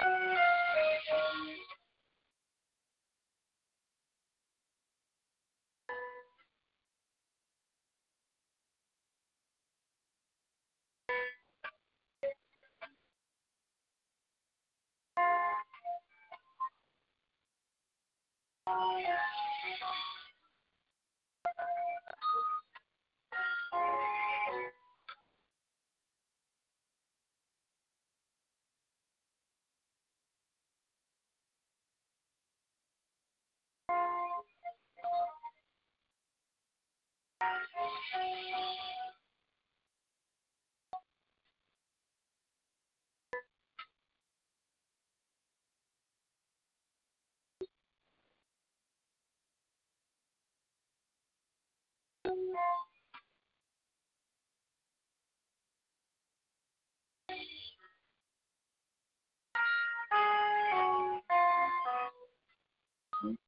[0.00, 0.04] Oh,
[19.00, 19.16] yeah.
[63.22, 63.47] Mm-hmm.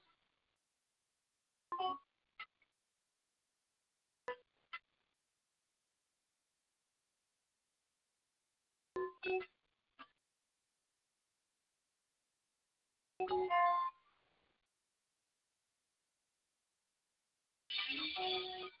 [13.31, 13.51] Thank
[18.19, 18.80] you.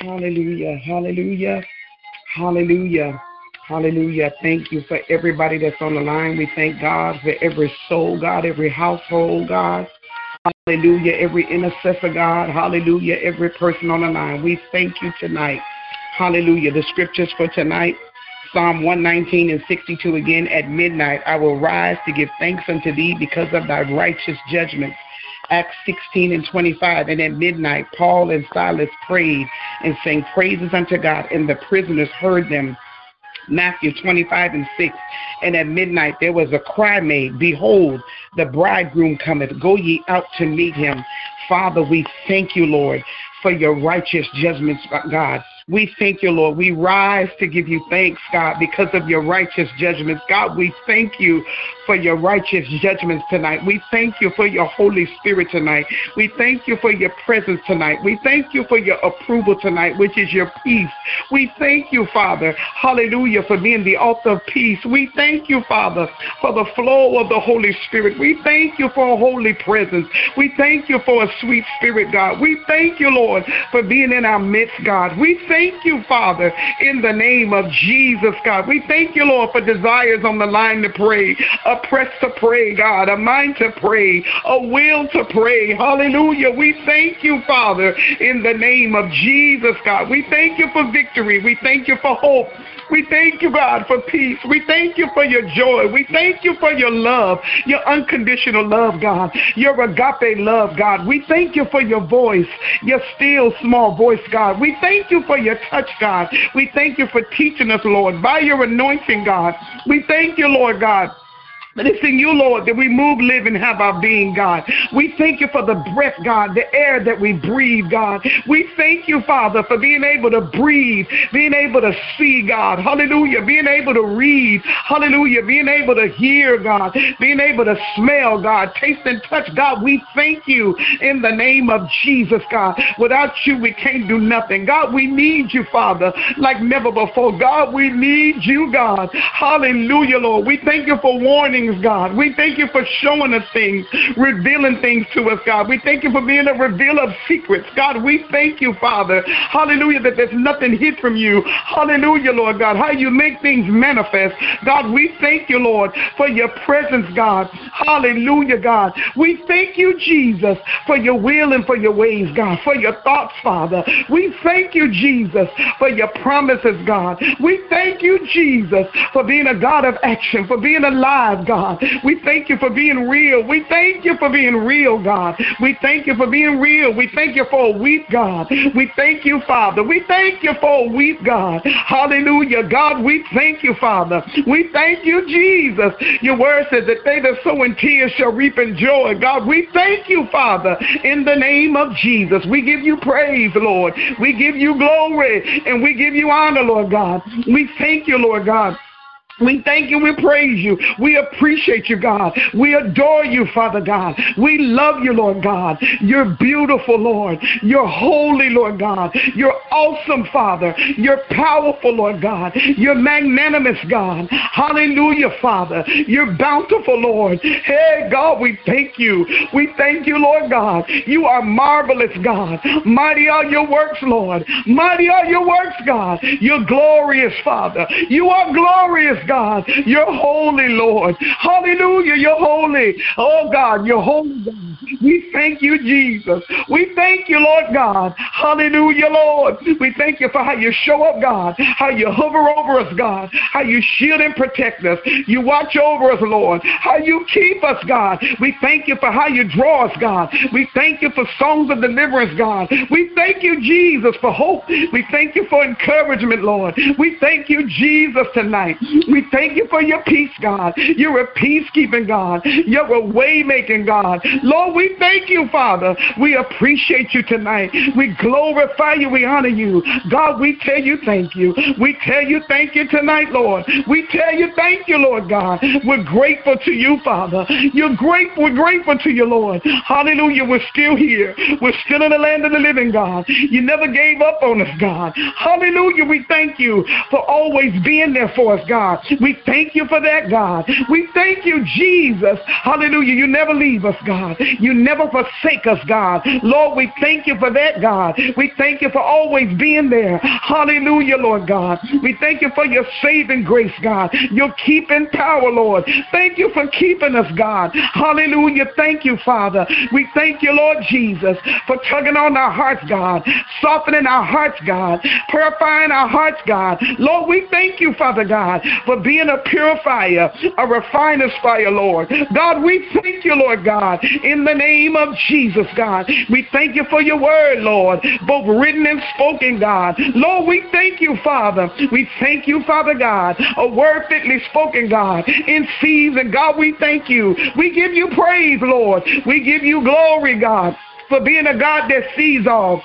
[0.00, 0.76] Hallelujah.
[0.78, 1.62] Hallelujah.
[2.34, 3.22] Hallelujah.
[3.66, 4.32] Hallelujah.
[4.42, 6.36] Thank you for everybody that's on the line.
[6.36, 9.86] We thank God for every soul, God, every household, God.
[10.66, 11.12] Hallelujah.
[11.12, 12.50] Every intercessor, God.
[12.50, 13.16] Hallelujah.
[13.22, 14.42] Every person on the line.
[14.42, 15.60] We thank you tonight.
[16.16, 16.72] Hallelujah.
[16.72, 17.94] The scriptures for tonight
[18.52, 20.48] Psalm 119 and 62 again.
[20.48, 24.96] At midnight I will rise to give thanks unto thee because of thy righteous judgments.
[25.50, 27.08] Acts 16 and 25.
[27.08, 29.46] And at midnight, Paul and Silas prayed
[29.84, 32.76] and sang praises unto God, and the prisoners heard them.
[33.48, 34.94] Matthew 25 and 6.
[35.42, 38.00] And at midnight there was a cry made, Behold,
[38.36, 39.58] the bridegroom cometh.
[39.60, 41.04] Go ye out to meet him.
[41.48, 43.02] Father, we thank you, Lord,
[43.42, 45.42] for your righteous judgments, God.
[45.70, 46.56] We thank you, Lord.
[46.56, 50.22] We rise to give you thanks, God, because of your righteous judgments.
[50.28, 51.44] God, we thank you
[51.86, 53.64] for your righteous judgments tonight.
[53.64, 55.86] We thank you for your Holy Spirit tonight.
[56.16, 58.02] We thank you for your presence tonight.
[58.02, 60.90] We thank you for your approval tonight, which is your peace.
[61.30, 64.78] We thank you, Father, hallelujah, for being the author of peace.
[64.84, 66.08] We thank you, Father,
[66.40, 68.18] for the flow of the Holy Spirit.
[68.18, 70.08] We thank you for a holy presence.
[70.36, 72.40] We thank you for a sweet spirit, God.
[72.40, 75.16] We thank you, Lord, for being in our midst, God.
[75.18, 78.66] We thank thank you, Father, in the name of Jesus, God.
[78.66, 81.36] We thank you, Lord, for desires on the line to pray,
[81.66, 85.76] a press to pray, God, a mind to pray, a will to pray.
[85.76, 86.50] Hallelujah.
[86.50, 90.08] We thank you, Father, in the name of Jesus, God.
[90.08, 91.44] We thank you for victory.
[91.44, 92.48] We thank you for hope.
[92.90, 94.38] We thank you, God, for peace.
[94.48, 95.90] We thank you for your joy.
[95.92, 101.06] We thank you for your love, your unconditional love, God, your agape love, God.
[101.06, 102.48] We thank you for your voice,
[102.82, 104.60] your still small voice, God.
[104.60, 106.28] We thank you for your touch, God.
[106.54, 109.54] We thank you for teaching us, Lord, by your anointing, God.
[109.86, 111.10] We thank you, Lord God
[111.80, 114.70] but it's in you, Lord, that we move, live, and have our being, God.
[114.94, 118.20] We thank you for the breath, God, the air that we breathe, God.
[118.46, 122.80] We thank you, Father, for being able to breathe, being able to see, God.
[122.80, 123.46] Hallelujah.
[123.46, 124.60] Being able to read.
[124.84, 125.42] Hallelujah.
[125.42, 126.94] Being able to hear, God.
[127.18, 128.74] Being able to smell, God.
[128.78, 129.82] Taste and touch, God.
[129.82, 132.78] We thank you in the name of Jesus, God.
[132.98, 134.66] Without you, we can't do nothing.
[134.66, 137.38] God, we need you, Father, like never before.
[137.38, 139.08] God, we need you, God.
[139.14, 140.46] Hallelujah, Lord.
[140.46, 142.16] We thank you for warning things, God.
[142.16, 143.86] We thank you for showing us things,
[144.16, 145.68] revealing things to us, God.
[145.68, 147.66] We thank you for being a revealer of secrets.
[147.76, 149.22] God, we thank you, Father.
[149.26, 151.42] Hallelujah, that there's nothing hid from you.
[151.66, 152.76] Hallelujah, Lord God.
[152.76, 154.34] How you make things manifest.
[154.64, 157.48] God, we thank you, Lord, for your presence, God.
[157.72, 158.92] Hallelujah, God.
[159.16, 163.34] We thank you, Jesus, for your will and for your ways, God, for your thoughts,
[163.42, 163.84] Father.
[164.08, 165.48] We thank you, Jesus,
[165.78, 167.22] for your promises, God.
[167.42, 171.82] We thank you, Jesus, for being a God of action, for being alive, God.
[172.04, 173.42] We thank you for being real.
[173.42, 175.34] We thank you for being real, God.
[175.60, 176.94] We thank you for being real.
[176.94, 178.46] We thank you for a weep, God.
[178.50, 179.82] We thank you, Father.
[179.82, 181.62] We thank you for a weep, God.
[181.64, 182.68] Hallelujah.
[182.68, 184.22] God, we thank you, Father.
[184.46, 185.92] We thank you, Jesus.
[186.22, 189.14] Your word says that they that sow in tears shall reap in joy.
[189.20, 192.46] God, we thank you, Father, in the name of Jesus.
[192.48, 193.94] We give you praise, Lord.
[194.20, 197.22] We give you glory and we give you honor, Lord God.
[197.48, 198.76] We thank you, Lord God.
[199.40, 199.98] We thank you.
[199.98, 200.78] We praise you.
[200.98, 202.38] We appreciate you, God.
[202.54, 204.14] We adore you, Father God.
[204.36, 205.78] We love you, Lord God.
[206.00, 207.38] You're beautiful, Lord.
[207.62, 209.16] You're holy, Lord God.
[209.34, 210.74] You're awesome, Father.
[210.96, 212.52] You're powerful, Lord God.
[212.54, 214.28] You're magnanimous, God.
[214.30, 215.84] Hallelujah, Father.
[215.86, 217.40] You're bountiful, Lord.
[217.40, 219.26] Hey, God, we thank you.
[219.54, 220.84] We thank you, Lord God.
[221.06, 222.60] You are marvelous, God.
[222.84, 224.44] Mighty are your works, Lord.
[224.66, 226.18] Mighty are your works, God.
[226.40, 227.86] You're glorious, Father.
[228.08, 229.64] You are glorious, God.
[229.86, 231.14] You're holy, Lord.
[231.38, 232.16] Hallelujah.
[232.16, 232.96] You're holy.
[233.16, 234.76] Oh, God, you're holy, God.
[235.00, 236.42] We thank you, Jesus.
[236.68, 238.12] We thank you, Lord God.
[238.16, 239.56] Hallelujah, Lord.
[239.78, 241.54] We thank you for how you show up, God.
[241.76, 243.30] How you hover over us, God.
[243.52, 244.98] How you shield and protect us.
[245.26, 246.62] You watch over us, Lord.
[246.64, 248.18] How you keep us, God.
[248.40, 250.34] We thank you for how you draw us, God.
[250.52, 252.68] We thank you for songs of deliverance, God.
[252.90, 254.64] We thank you, Jesus, for hope.
[254.68, 256.74] We thank you for encouragement, Lord.
[256.98, 258.76] We thank you, Jesus, tonight.
[259.08, 260.72] We we thank you for your peace, God.
[260.76, 262.40] You're a peacekeeping God.
[262.44, 264.20] You're a way-making God.
[264.42, 265.94] Lord, we thank you, Father.
[266.20, 267.70] We appreciate you tonight.
[267.96, 269.10] We glorify you.
[269.10, 269.82] We honor you.
[270.10, 271.54] God, we tell you thank you.
[271.80, 273.64] We tell you thank you tonight, Lord.
[273.88, 275.60] We tell you thank you, Lord God.
[275.84, 277.44] We're grateful to you, Father.
[277.48, 278.44] You're grateful.
[278.44, 279.62] We're grateful to you, Lord.
[279.86, 280.44] Hallelujah.
[280.44, 281.34] We're still here.
[281.60, 283.24] We're still in the land of the living, God.
[283.28, 285.12] You never gave up on us, God.
[285.36, 286.04] Hallelujah.
[286.04, 288.99] We thank you for always being there for us, God.
[289.20, 290.70] We thank you for that, God.
[290.90, 292.38] We thank you, Jesus.
[292.46, 293.14] Hallelujah.
[293.14, 294.36] You never leave us, God.
[294.38, 296.22] You never forsake us, God.
[296.42, 298.18] Lord, we thank you for that, God.
[298.36, 300.18] We thank you for always being there.
[300.18, 301.78] Hallelujah, Lord God.
[302.02, 304.10] We thank you for your saving grace, God.
[304.30, 305.84] Your keeping power, Lord.
[306.12, 307.70] Thank you for keeping us, God.
[307.92, 308.66] Hallelujah.
[308.76, 309.66] Thank you, Father.
[309.92, 311.36] We thank you, Lord Jesus,
[311.66, 313.22] for tugging on our hearts, God,
[313.60, 316.82] softening our hearts, God, purifying our hearts, God.
[316.98, 322.12] Lord, we thank you, Father God, for being a purifier, a refiner's fire, Lord.
[322.34, 326.10] God, we thank you, Lord God, in the name of Jesus, God.
[326.28, 329.94] We thank you for your word, Lord, both written and spoken, God.
[330.16, 331.70] Lord, we thank you, Father.
[331.92, 336.32] We thank you, Father God, a word fitly spoken, God, in season.
[336.32, 337.36] God, we thank you.
[337.56, 339.04] We give you praise, Lord.
[339.24, 340.76] We give you glory, God,
[341.08, 342.82] for being a God that sees all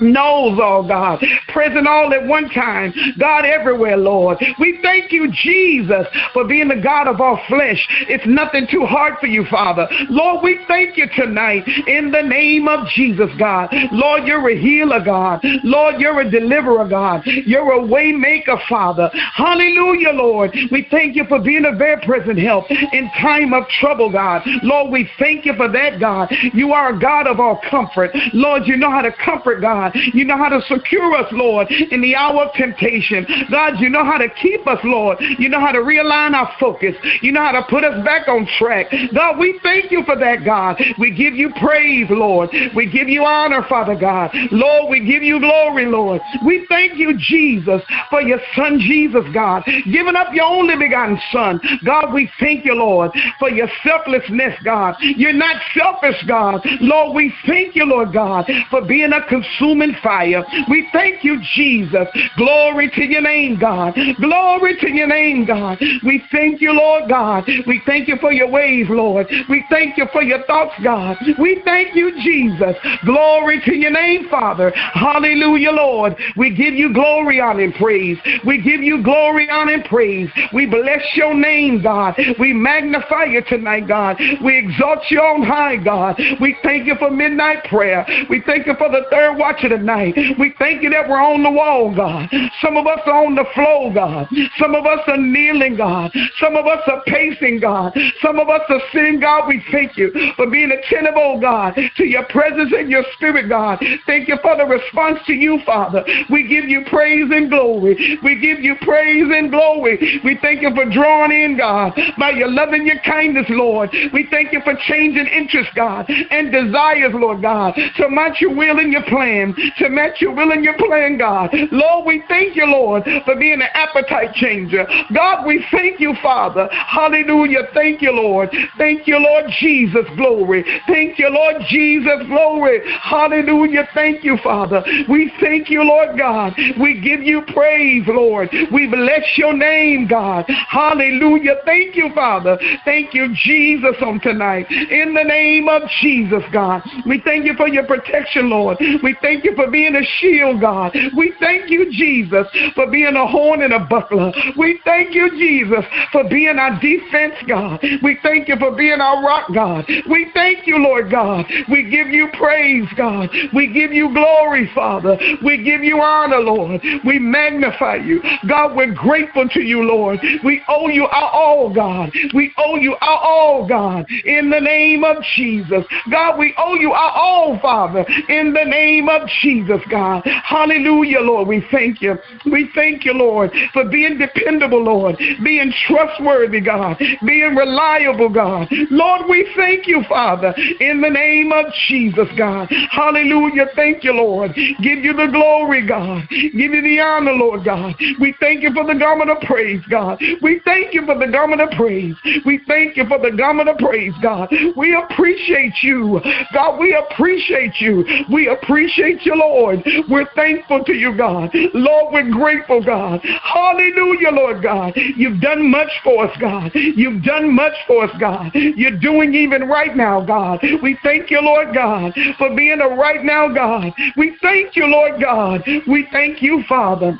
[0.00, 4.38] knows all, God, present all at one time, God everywhere, Lord.
[4.60, 7.84] We thank you, Jesus, for being the God of all flesh.
[8.08, 9.88] It's nothing too hard for you, Father.
[10.08, 13.74] Lord, we thank you tonight in the name of Jesus, God.
[13.90, 15.40] Lord, you're a healer, God.
[15.64, 17.22] Lord, you're a deliverer, God.
[17.24, 19.10] You're a way maker, Father.
[19.34, 20.56] Hallelujah, Lord.
[20.70, 24.42] We thank you for being a very present help in time of trouble, God.
[24.62, 26.32] Lord, we thank you for that, God.
[26.54, 28.12] You are a God of all comfort.
[28.32, 29.87] Lord, you know how to comfort, God.
[29.92, 30.00] God.
[30.14, 33.26] You know how to secure us, Lord, in the hour of temptation.
[33.50, 35.18] God, you know how to keep us, Lord.
[35.38, 36.94] You know how to realign our focus.
[37.22, 38.86] You know how to put us back on track.
[39.14, 40.80] God, we thank you for that, God.
[40.98, 42.50] We give you praise, Lord.
[42.74, 44.30] We give you honor, Father God.
[44.50, 46.20] Lord, we give you glory, Lord.
[46.44, 51.60] We thank you, Jesus, for your son, Jesus, God, giving up your only begotten son.
[51.84, 54.96] God, we thank you, Lord, for your selflessness, God.
[55.00, 56.66] You're not selfish, God.
[56.80, 60.44] Lord, we thank you, Lord God, for being a consuming consuming fire.
[60.68, 62.08] We thank you, Jesus.
[62.36, 63.96] Glory to your name, God.
[64.20, 65.78] Glory to your name, God.
[66.04, 67.48] We thank you, Lord God.
[67.66, 69.26] We thank you for your ways, Lord.
[69.48, 71.16] We thank you for your thoughts, God.
[71.38, 72.76] We thank you, Jesus.
[73.04, 74.72] Glory to your name, Father.
[74.94, 76.16] Hallelujah, Lord.
[76.36, 78.18] We give you glory, honor, and praise.
[78.44, 80.30] We give you glory, honor, and praise.
[80.52, 82.14] We bless your name, God.
[82.38, 84.18] We magnify you tonight, God.
[84.42, 86.20] We exalt you on high, God.
[86.40, 88.06] We thank you for midnight prayer.
[88.28, 90.14] We thank you for the third watch tonight.
[90.38, 92.28] We thank you that we're on the wall, God.
[92.62, 94.28] Some of us are on the floor, God.
[94.58, 96.12] Some of us are kneeling, God.
[96.40, 97.96] Some of us are pacing, God.
[98.22, 99.48] Some of us are sitting, God.
[99.48, 103.82] We thank you for being attentive, oh God, to your presence and your spirit, God.
[104.06, 106.04] Thank you for the response to you, Father.
[106.30, 108.18] We give you praise and glory.
[108.22, 110.20] We give you praise and glory.
[110.24, 113.90] We thank you for drawing in, God, by your love and your kindness, Lord.
[114.12, 118.78] We thank you for changing interest, God, and desires, Lord God, to match your will
[118.78, 121.54] and your plan to match your will and your plan, God.
[121.72, 124.86] Lord, we thank you, Lord, for being an appetite changer.
[125.14, 126.68] God, we thank you, Father.
[126.72, 127.68] Hallelujah.
[127.74, 128.50] Thank you, Lord.
[128.76, 130.06] Thank you, Lord Jesus.
[130.16, 130.64] Glory.
[130.86, 132.26] Thank you, Lord Jesus.
[132.26, 132.80] Glory.
[133.00, 133.88] Hallelujah.
[133.94, 134.82] Thank you, Father.
[135.08, 136.54] We thank you, Lord God.
[136.80, 138.50] We give you praise, Lord.
[138.72, 140.44] We bless your name, God.
[140.48, 141.56] Hallelujah.
[141.64, 142.58] Thank you, Father.
[142.84, 144.66] Thank you, Jesus, on tonight.
[144.70, 146.82] In the name of Jesus, God.
[147.06, 148.78] We thank you for your protection, Lord.
[149.02, 150.96] We thank you for being a shield, God.
[151.16, 154.32] We thank you, Jesus, for being a horn and a buckler.
[154.56, 157.82] We thank you, Jesus, for being our defense, God.
[158.02, 159.86] We thank you for being our rock, God.
[160.08, 161.46] We thank you, Lord God.
[161.70, 163.30] We give you praise, God.
[163.54, 165.18] We give you glory, Father.
[165.44, 166.80] We give you honor, Lord.
[167.04, 168.22] We magnify you.
[168.48, 170.20] God, we're grateful to you, Lord.
[170.44, 172.12] We owe you our all, God.
[172.34, 175.84] We owe you our all, God, in the name of Jesus.
[176.10, 180.22] God, we owe you our all, Father, in the name of Jesus, God.
[180.44, 181.48] Hallelujah, Lord.
[181.48, 182.16] We thank you.
[182.50, 188.68] We thank you, Lord, for being dependable, Lord, being trustworthy, God, being reliable, God.
[188.90, 192.68] Lord, we thank you, Father, in the name of Jesus, God.
[192.90, 193.66] Hallelujah.
[193.74, 194.54] Thank you, Lord.
[194.54, 196.28] Give you the glory, God.
[196.30, 197.94] Give you the honor, Lord God.
[198.20, 200.20] We thank you for the garment of praise, God.
[200.42, 202.16] We thank you for the garment of praise.
[202.44, 204.52] We thank you for the garment of praise, God.
[204.76, 206.20] We appreciate you.
[206.52, 208.04] God, we appreciate you.
[208.32, 209.82] We appreciate you, Lord.
[210.08, 211.50] We're thankful to you, God.
[211.74, 213.20] Lord, we're grateful, God.
[213.42, 214.92] Hallelujah, Lord God.
[215.16, 216.70] You've done much for us, God.
[216.74, 218.50] You've done much for us, God.
[218.54, 220.60] You're doing even right now, God.
[220.82, 223.92] We thank you, Lord God, for being a right now God.
[224.16, 225.62] We thank you, Lord God.
[225.86, 227.18] We thank you, Father.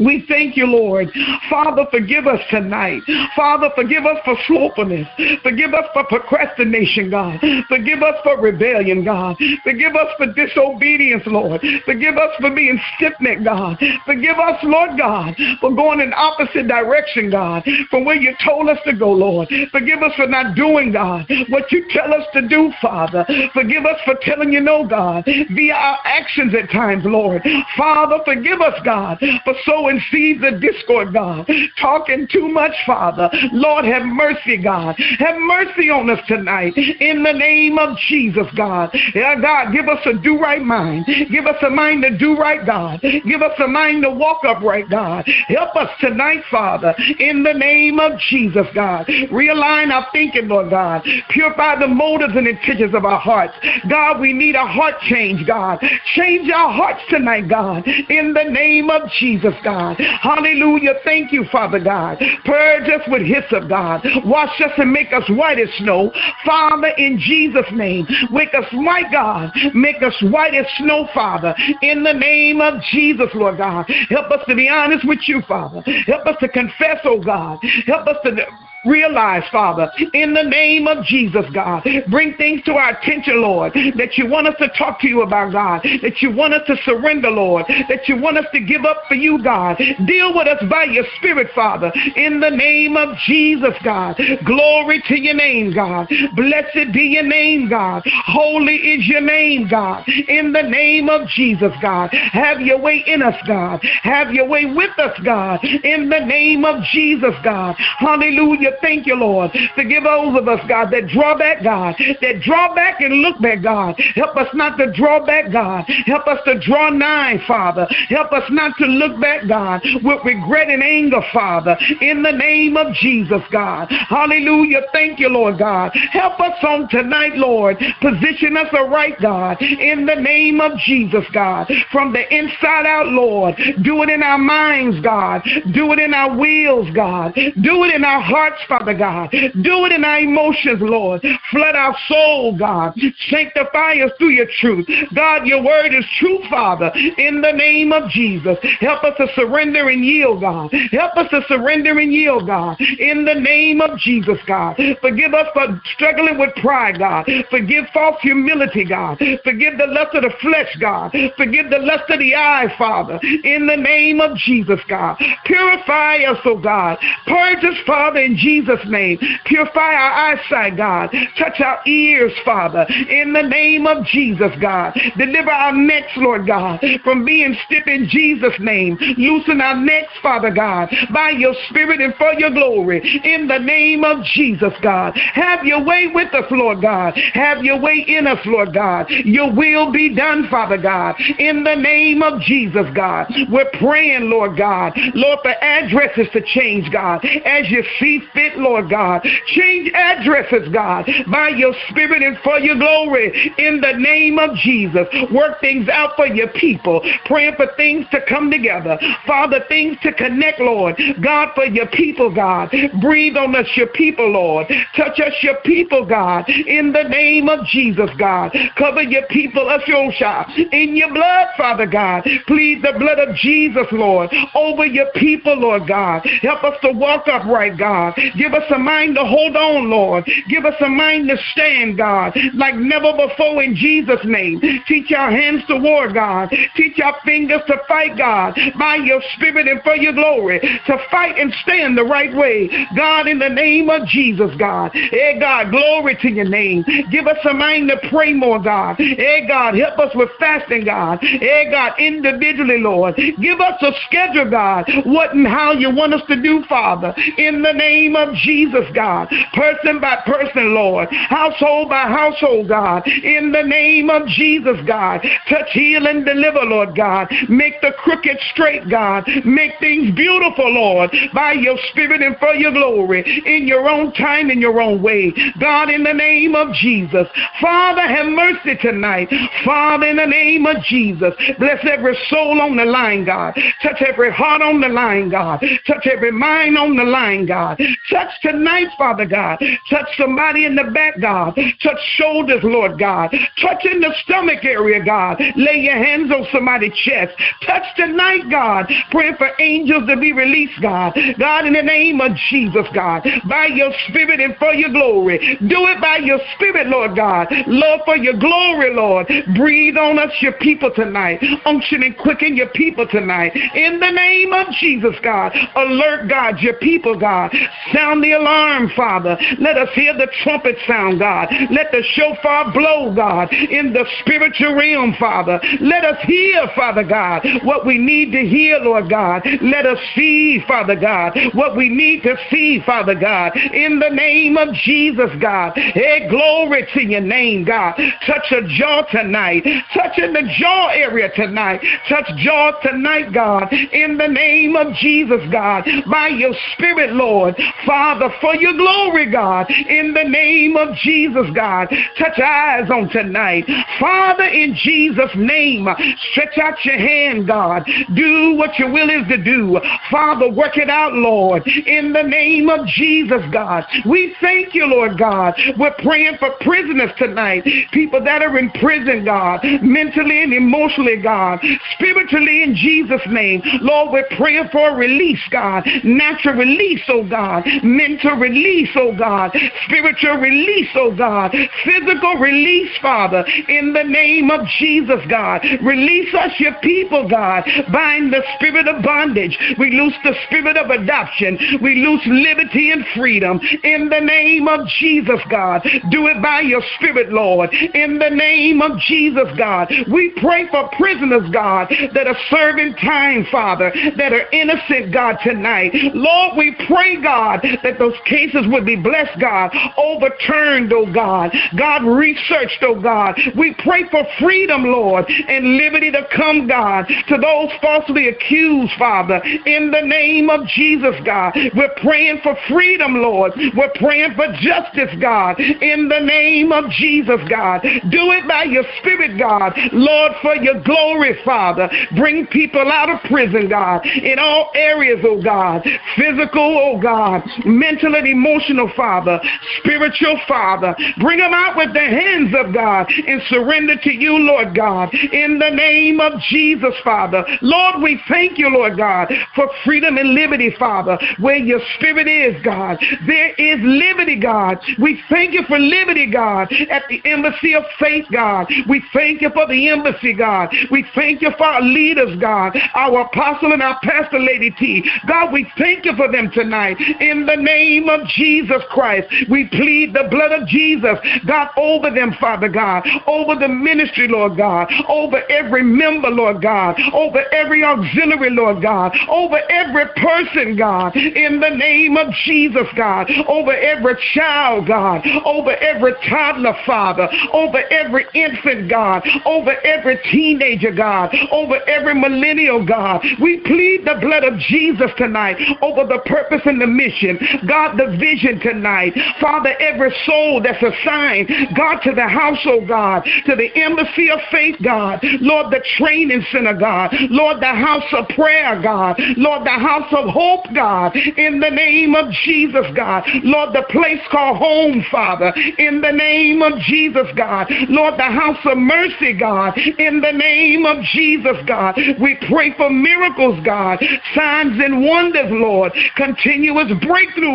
[0.00, 1.10] We thank you, Lord.
[1.48, 3.02] Father, forgive us tonight.
[3.36, 5.06] Father, forgive us for slothfulness.
[5.42, 7.40] Forgive us for procrastination, God.
[7.68, 9.36] Forgive us for rebellion, God.
[9.62, 11.60] Forgive us for disobedience, Lord.
[11.84, 13.78] Forgive us for being stiff-necked, God.
[14.04, 18.78] Forgive us, Lord God, for going in opposite direction, God, from where you told us
[18.86, 19.48] to go, Lord.
[19.70, 23.24] Forgive us for not doing, God, what you tell us to do, Father.
[23.52, 27.42] Forgive us for telling you no, God, via our actions at times, Lord.
[27.76, 31.48] Father, forgive us, God, for so sowing seeds of discord, God.
[31.80, 33.30] Talking too much, Father.
[33.52, 34.96] Lord, have mercy, God.
[35.18, 36.76] Have mercy on us tonight.
[36.76, 38.90] In the name of Jesus, God.
[39.14, 41.06] Yeah, God, give us a do right mind.
[41.30, 43.00] Give us a mind to do right, God.
[43.02, 45.26] Give us a mind to walk upright, God.
[45.48, 46.94] Help us tonight, Father.
[47.18, 49.06] In the name of Jesus, God.
[49.06, 51.06] Realign our thinking, Lord God.
[51.30, 53.54] Purify the motives and intentions of our hearts.
[53.88, 55.84] God, we need a heart change, God.
[56.14, 57.86] Change our hearts tonight, God.
[57.86, 59.73] In the name of Jesus, God.
[59.74, 60.00] God.
[60.20, 60.94] Hallelujah.
[61.04, 62.18] Thank you, Father God.
[62.44, 64.06] Purge us with hyssop, God.
[64.24, 66.12] Wash us and make us white as snow.
[66.44, 69.50] Father, in Jesus' name, make us white, God.
[69.74, 71.54] Make us white as snow, Father.
[71.82, 73.90] In the name of Jesus, Lord God.
[74.08, 75.82] Help us to be honest with you, Father.
[76.06, 77.58] Help us to confess, oh God.
[77.86, 78.46] Help us to
[78.84, 84.16] realize, Father, in the name of Jesus, God, bring things to our attention, Lord, that
[84.16, 87.30] you want us to talk to you about, God, that you want us to surrender,
[87.30, 89.80] Lord, that you want us to give up for you, God.
[90.06, 94.20] Deal with us by your Spirit, Father, in the name of Jesus, God.
[94.44, 96.08] Glory to your name, God.
[96.34, 98.02] Blessed be your name, God.
[98.26, 100.06] Holy is your name, God.
[100.28, 102.10] In the name of Jesus, God.
[102.12, 103.80] Have your way in us, God.
[104.02, 105.64] Have your way with us, God.
[105.64, 107.76] In the name of Jesus, God.
[107.98, 109.50] Hallelujah thank you, Lord.
[109.74, 113.62] Forgive those of us, God, that draw back, God, that draw back and look back,
[113.62, 113.98] God.
[114.14, 115.84] Help us not to draw back, God.
[116.06, 117.86] Help us to draw nigh, Father.
[118.08, 121.76] Help us not to look back, God, with regret and anger, Father.
[122.00, 123.88] In the name of Jesus, God.
[123.90, 124.82] Hallelujah.
[124.92, 125.92] Thank you, Lord God.
[126.12, 127.78] Help us on tonight, Lord.
[128.00, 129.60] Position us aright, God.
[129.60, 131.70] In the name of Jesus, God.
[131.90, 133.56] From the inside out, Lord.
[133.82, 135.42] Do it in our minds, God.
[135.72, 137.34] Do it in our wills, God.
[137.34, 139.30] Do it in our hearts, Father God.
[139.30, 141.24] Do it in our emotions, Lord.
[141.50, 142.94] Flood our soul, God.
[143.28, 144.86] Sanctify us through your truth.
[145.14, 146.90] God, your word is true, Father.
[147.18, 150.72] In the name of Jesus, help us to surrender and yield, God.
[150.90, 152.80] Help us to surrender and yield, God.
[152.98, 154.76] In the name of Jesus, God.
[155.00, 157.28] Forgive us for struggling with pride, God.
[157.50, 159.18] Forgive false humility, God.
[159.42, 161.14] Forgive the lust of the flesh, God.
[161.36, 163.18] Forgive the lust of the eye, Father.
[163.44, 165.16] In the name of Jesus, God.
[165.44, 166.98] Purify us, oh God.
[167.26, 169.18] Purge us, Father, in Jesus' Jesus' name.
[169.46, 171.10] Purify our eyesight, God.
[171.38, 174.96] Touch our ears, Father, in the name of Jesus, God.
[175.16, 178.96] Deliver our necks, Lord God, from being stiff in Jesus' name.
[179.18, 184.04] Loosen our necks, Father God, by your spirit and for your glory, in the name
[184.04, 185.16] of Jesus, God.
[185.16, 187.18] Have your way with us, Lord God.
[187.32, 189.06] Have your way in us, Lord God.
[189.08, 193.32] Your will be done, Father God, in the name of Jesus, God.
[193.50, 198.90] We're praying, Lord God, Lord, for addresses to change, God, as you see fit Lord
[198.90, 199.26] God.
[199.46, 203.52] Change addresses, God, by your spirit and for your glory.
[203.58, 207.02] In the name of Jesus, work things out for your people.
[207.26, 208.98] Praying for things to come together.
[209.26, 210.96] Father, things to connect, Lord.
[211.22, 212.72] God, for your people, God.
[213.00, 214.66] Breathe on us, your people, Lord.
[214.96, 216.48] Touch us, your people, God.
[216.48, 218.54] In the name of Jesus, God.
[218.76, 222.26] Cover your people, us, Yeshua, in your blood, Father God.
[222.46, 226.26] Plead the blood of Jesus, Lord, over your people, Lord God.
[226.42, 228.14] Help us to walk upright, God.
[228.36, 230.24] Give us a mind to hold on, Lord.
[230.48, 234.60] Give us a mind to stand, God, like never before in Jesus' name.
[234.86, 236.54] Teach our hands to war, God.
[236.76, 241.38] Teach our fingers to fight, God, by your spirit and for your glory, to fight
[241.38, 242.68] and stand the right way.
[242.96, 244.90] God, in the name of Jesus, God.
[244.92, 246.84] Hey, God, glory to your name.
[247.10, 248.96] Give us a mind to pray more, God.
[248.96, 251.18] Hey, God, help us with fasting, God.
[251.22, 253.16] Hey, God, individually, Lord.
[253.16, 257.14] Give us a schedule, God, what and how you want us to do, Father.
[257.38, 263.06] In the name of of Jesus, God, person by person, Lord, household by household, God,
[263.06, 267.32] in the name of Jesus, God, touch, heal, and deliver, Lord God.
[267.48, 269.28] Make the crooked straight, God.
[269.44, 274.50] Make things beautiful, Lord, by your spirit and for your glory, in your own time,
[274.50, 275.32] in your own way.
[275.60, 277.28] God, in the name of Jesus.
[277.60, 279.28] Father, have mercy tonight.
[279.64, 283.54] Father, in the name of Jesus, bless every soul on the line, God.
[283.82, 285.64] Touch every heart on the line, God.
[285.86, 287.80] Touch every mind on the line, God.
[288.10, 289.58] Touch tonight, Father God.
[289.88, 291.58] Touch somebody in the back, God.
[291.82, 293.34] Touch shoulders, Lord God.
[293.60, 295.40] Touch in the stomach area, God.
[295.56, 297.32] Lay your hands on somebody's chest.
[297.66, 298.92] Touch tonight, God.
[299.10, 301.16] Praying for angels to be released, God.
[301.38, 303.26] God, in the name of Jesus, God.
[303.48, 305.56] By your spirit and for your glory.
[305.66, 307.48] Do it by your spirit, Lord God.
[307.66, 309.28] Love for your glory, Lord.
[309.56, 311.42] Breathe on us, your people tonight.
[311.64, 313.56] Unction and quicken your people tonight.
[313.74, 315.56] In the name of Jesus, God.
[315.74, 317.54] Alert, God, your people, God.
[317.94, 319.38] Sound the alarm, Father.
[319.58, 321.48] Let us hear the trumpet sound, God.
[321.70, 325.60] Let the shofar blow, God, in the spiritual realm, Father.
[325.80, 329.46] Let us hear, Father God, what we need to hear, Lord God.
[329.62, 333.56] Let us see, Father God, what we need to see, Father God.
[333.56, 335.72] In the name of Jesus, God.
[335.76, 337.94] Hey, glory to your name, God.
[338.26, 339.64] Touch a jaw tonight.
[339.94, 341.80] Touch in the jaw area tonight.
[342.08, 343.72] Touch jaw tonight, God.
[343.72, 345.86] In the name of Jesus, God.
[346.10, 347.54] By your spirit, Lord.
[347.86, 349.70] Father, for your glory, God.
[349.70, 351.88] In the name of Jesus, God.
[352.18, 353.64] Touch eyes on tonight.
[354.00, 355.88] Father, in Jesus' name,
[356.30, 357.88] stretch out your hand, God.
[358.14, 359.80] Do what your will is to do.
[360.10, 361.66] Father, work it out, Lord.
[361.66, 363.84] In the name of Jesus, God.
[364.06, 365.54] We thank you, Lord God.
[365.78, 367.64] We're praying for prisoners tonight.
[367.92, 369.60] People that are in prison, God.
[369.82, 371.60] Mentally and emotionally, God.
[371.94, 373.62] Spiritually, in Jesus' name.
[373.80, 375.86] Lord, we're praying for release, God.
[376.04, 377.64] Natural release, oh God.
[377.82, 379.56] Mental release, oh God.
[379.86, 381.54] Spiritual release, oh God.
[381.84, 383.44] Physical release, Father.
[383.68, 385.64] In the name of Jesus, God.
[385.82, 387.64] Release us, your people, God.
[387.92, 389.56] Bind the spirit of bondage.
[389.78, 391.58] We loose the spirit of adoption.
[391.82, 393.60] We loose liberty and freedom.
[393.82, 395.82] In the name of Jesus, God.
[396.10, 397.72] Do it by your spirit, Lord.
[397.72, 399.92] In the name of Jesus, God.
[400.10, 405.92] We pray for prisoners, God, that are serving time, Father, that are innocent, God, tonight.
[406.14, 411.54] Lord, we pray, God, that those cases would be blessed, God, overturned, oh God.
[411.76, 413.38] God, researched, oh God.
[413.56, 419.40] We pray for freedom, Lord, and liberty to come, God, to those falsely accused, Father,
[419.66, 421.56] in the name of Jesus, God.
[421.76, 423.52] We're praying for freedom, Lord.
[423.76, 427.82] We're praying for justice, God, in the name of Jesus, God.
[427.82, 429.72] Do it by your spirit, God.
[429.92, 431.88] Lord, for your glory, Father.
[432.16, 435.86] Bring people out of prison, God, in all areas, oh God.
[436.16, 437.42] Physical, oh God.
[437.64, 439.40] Mental and emotional, Father.
[439.78, 440.94] Spiritual, Father.
[441.18, 445.58] Bring them out with the hands of God and surrender to you, Lord God, in
[445.58, 447.44] the name of Jesus, Father.
[447.62, 451.18] Lord, we thank you, Lord God, for freedom and liberty, Father.
[451.38, 454.78] Where your spirit is, God, there is liberty, God.
[455.00, 458.66] We thank you for liberty, God, at the embassy of faith, God.
[458.88, 460.74] We thank you for the embassy, God.
[460.90, 465.08] We thank you for our leaders, God, our apostle and our pastor, Lady T.
[465.26, 466.98] God, we thank you for them tonight.
[467.20, 472.34] In the name of Jesus Christ, we plead the blood of Jesus, God, over them,
[472.40, 478.50] Father God, over the ministry, Lord God, over every member, Lord God, over every auxiliary,
[478.50, 484.86] Lord God, over every person, God, in the name of Jesus, God, over every child,
[484.86, 492.14] God, over every toddler, Father, over every infant, God, over every teenager, God, over every
[492.14, 493.24] millennial, God.
[493.40, 497.23] We plead the blood of Jesus tonight over the purpose and the mission,
[497.66, 499.14] God, the vision tonight.
[499.40, 504.40] Father, every soul that's assigned, God, to the household, oh God, to the embassy of
[504.50, 509.70] faith, God, Lord, the training center, God, Lord, the house of prayer, God, Lord, the
[509.70, 515.04] house of hope, God, in the name of Jesus, God, Lord, the place called home,
[515.10, 520.32] Father, in the name of Jesus, God, Lord, the house of mercy, God, in the
[520.32, 524.02] name of Jesus, God, we pray for miracles, God,
[524.34, 526.90] signs and wonders, Lord, continuous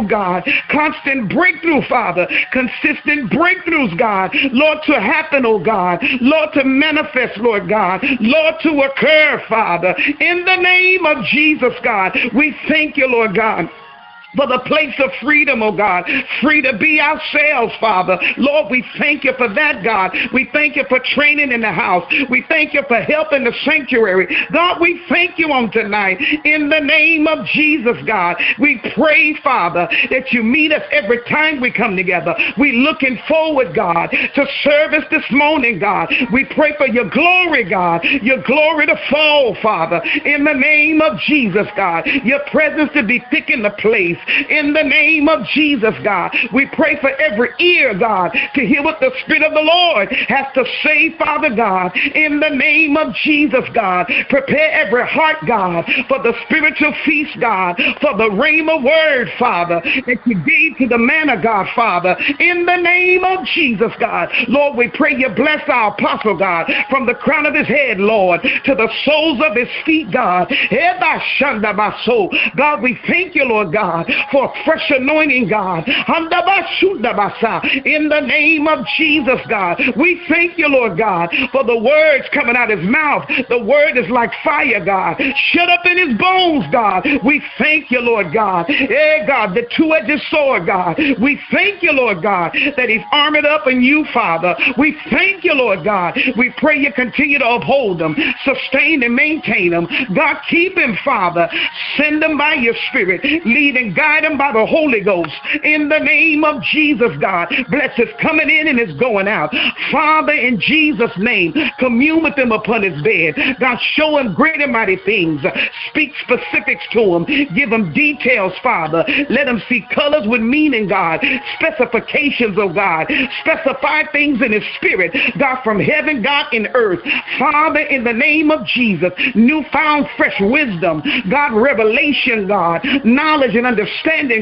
[0.10, 7.38] God, constant breakthrough, Father, consistent breakthroughs, God, Lord, to happen, oh God, Lord, to manifest,
[7.38, 13.08] Lord God, Lord, to occur, Father, in the name of Jesus, God, we thank you,
[13.08, 13.70] Lord God
[14.36, 16.10] for the place of freedom, oh God.
[16.42, 18.20] Free to be ourselves, Father.
[18.38, 20.16] Lord, we thank you for that, God.
[20.34, 22.06] We thank you for training in the house.
[22.30, 24.28] We thank you for help in the sanctuary.
[24.52, 26.20] God, we thank you on tonight.
[26.46, 31.60] In the name of Jesus, God, we pray, Father, that you meet us every time
[31.60, 32.36] we come together.
[32.58, 36.14] We looking forward, God, to service this morning, God.
[36.32, 38.04] We pray for your glory, God.
[38.22, 40.02] Your glory to fall, Father.
[40.26, 42.06] In the name of Jesus, God.
[42.24, 44.19] Your presence to be thick in the place
[44.50, 46.36] in the name of Jesus, God.
[46.54, 50.46] We pray for every ear, God, to hear what the Spirit of the Lord has
[50.56, 54.12] to say, Father God, in the name of Jesus, God.
[54.30, 60.26] Prepare every heart, God, for the spiritual feast, God, for the rhema word, Father, that
[60.26, 64.30] you gave to the man of God, Father, in the name of Jesus, God.
[64.48, 68.42] Lord, we pray you bless our apostle, God, from the crown of his head, Lord,
[68.42, 70.52] to the soles of his feet, God.
[72.56, 75.88] God, we thank you, Lord God, for fresh anointing, God.
[77.86, 82.56] In the name of Jesus, God, we thank you, Lord God, for the words coming
[82.56, 83.28] out of his mouth.
[83.50, 85.22] The word is like fire, God.
[85.52, 87.06] Shut up in his bones, God.
[87.26, 88.66] We thank you, Lord God.
[88.68, 90.98] Hey, God, the two-edged sword, God.
[91.22, 94.56] We thank you, Lord God, that he's armored up in you, Father.
[94.78, 96.18] We thank you, Lord God.
[96.38, 99.88] We pray you continue to uphold them, sustain and maintain them.
[100.16, 101.50] God, keep him, Father.
[101.98, 103.24] Send them by your spirit.
[103.46, 105.34] Lead and guide them by the Holy Ghost.
[105.66, 107.54] In the name of Jesus, God.
[107.70, 109.54] Bless his coming in and his going out.
[109.92, 113.36] Father, in Jesus' name, commune with him upon his bed.
[113.60, 115.42] God, show him great and mighty things.
[115.90, 117.26] Speak specifics to him.
[117.54, 119.04] Give him details, Father.
[119.30, 121.20] Let him see colors with meaning, God.
[121.60, 123.12] Specifications, oh God.
[123.42, 127.00] Specify things in his spirit, God, from heaven, God, in earth.
[127.38, 133.89] Father, in the name of Jesus, newfound fresh wisdom, God, revelation, God, knowledge and understanding,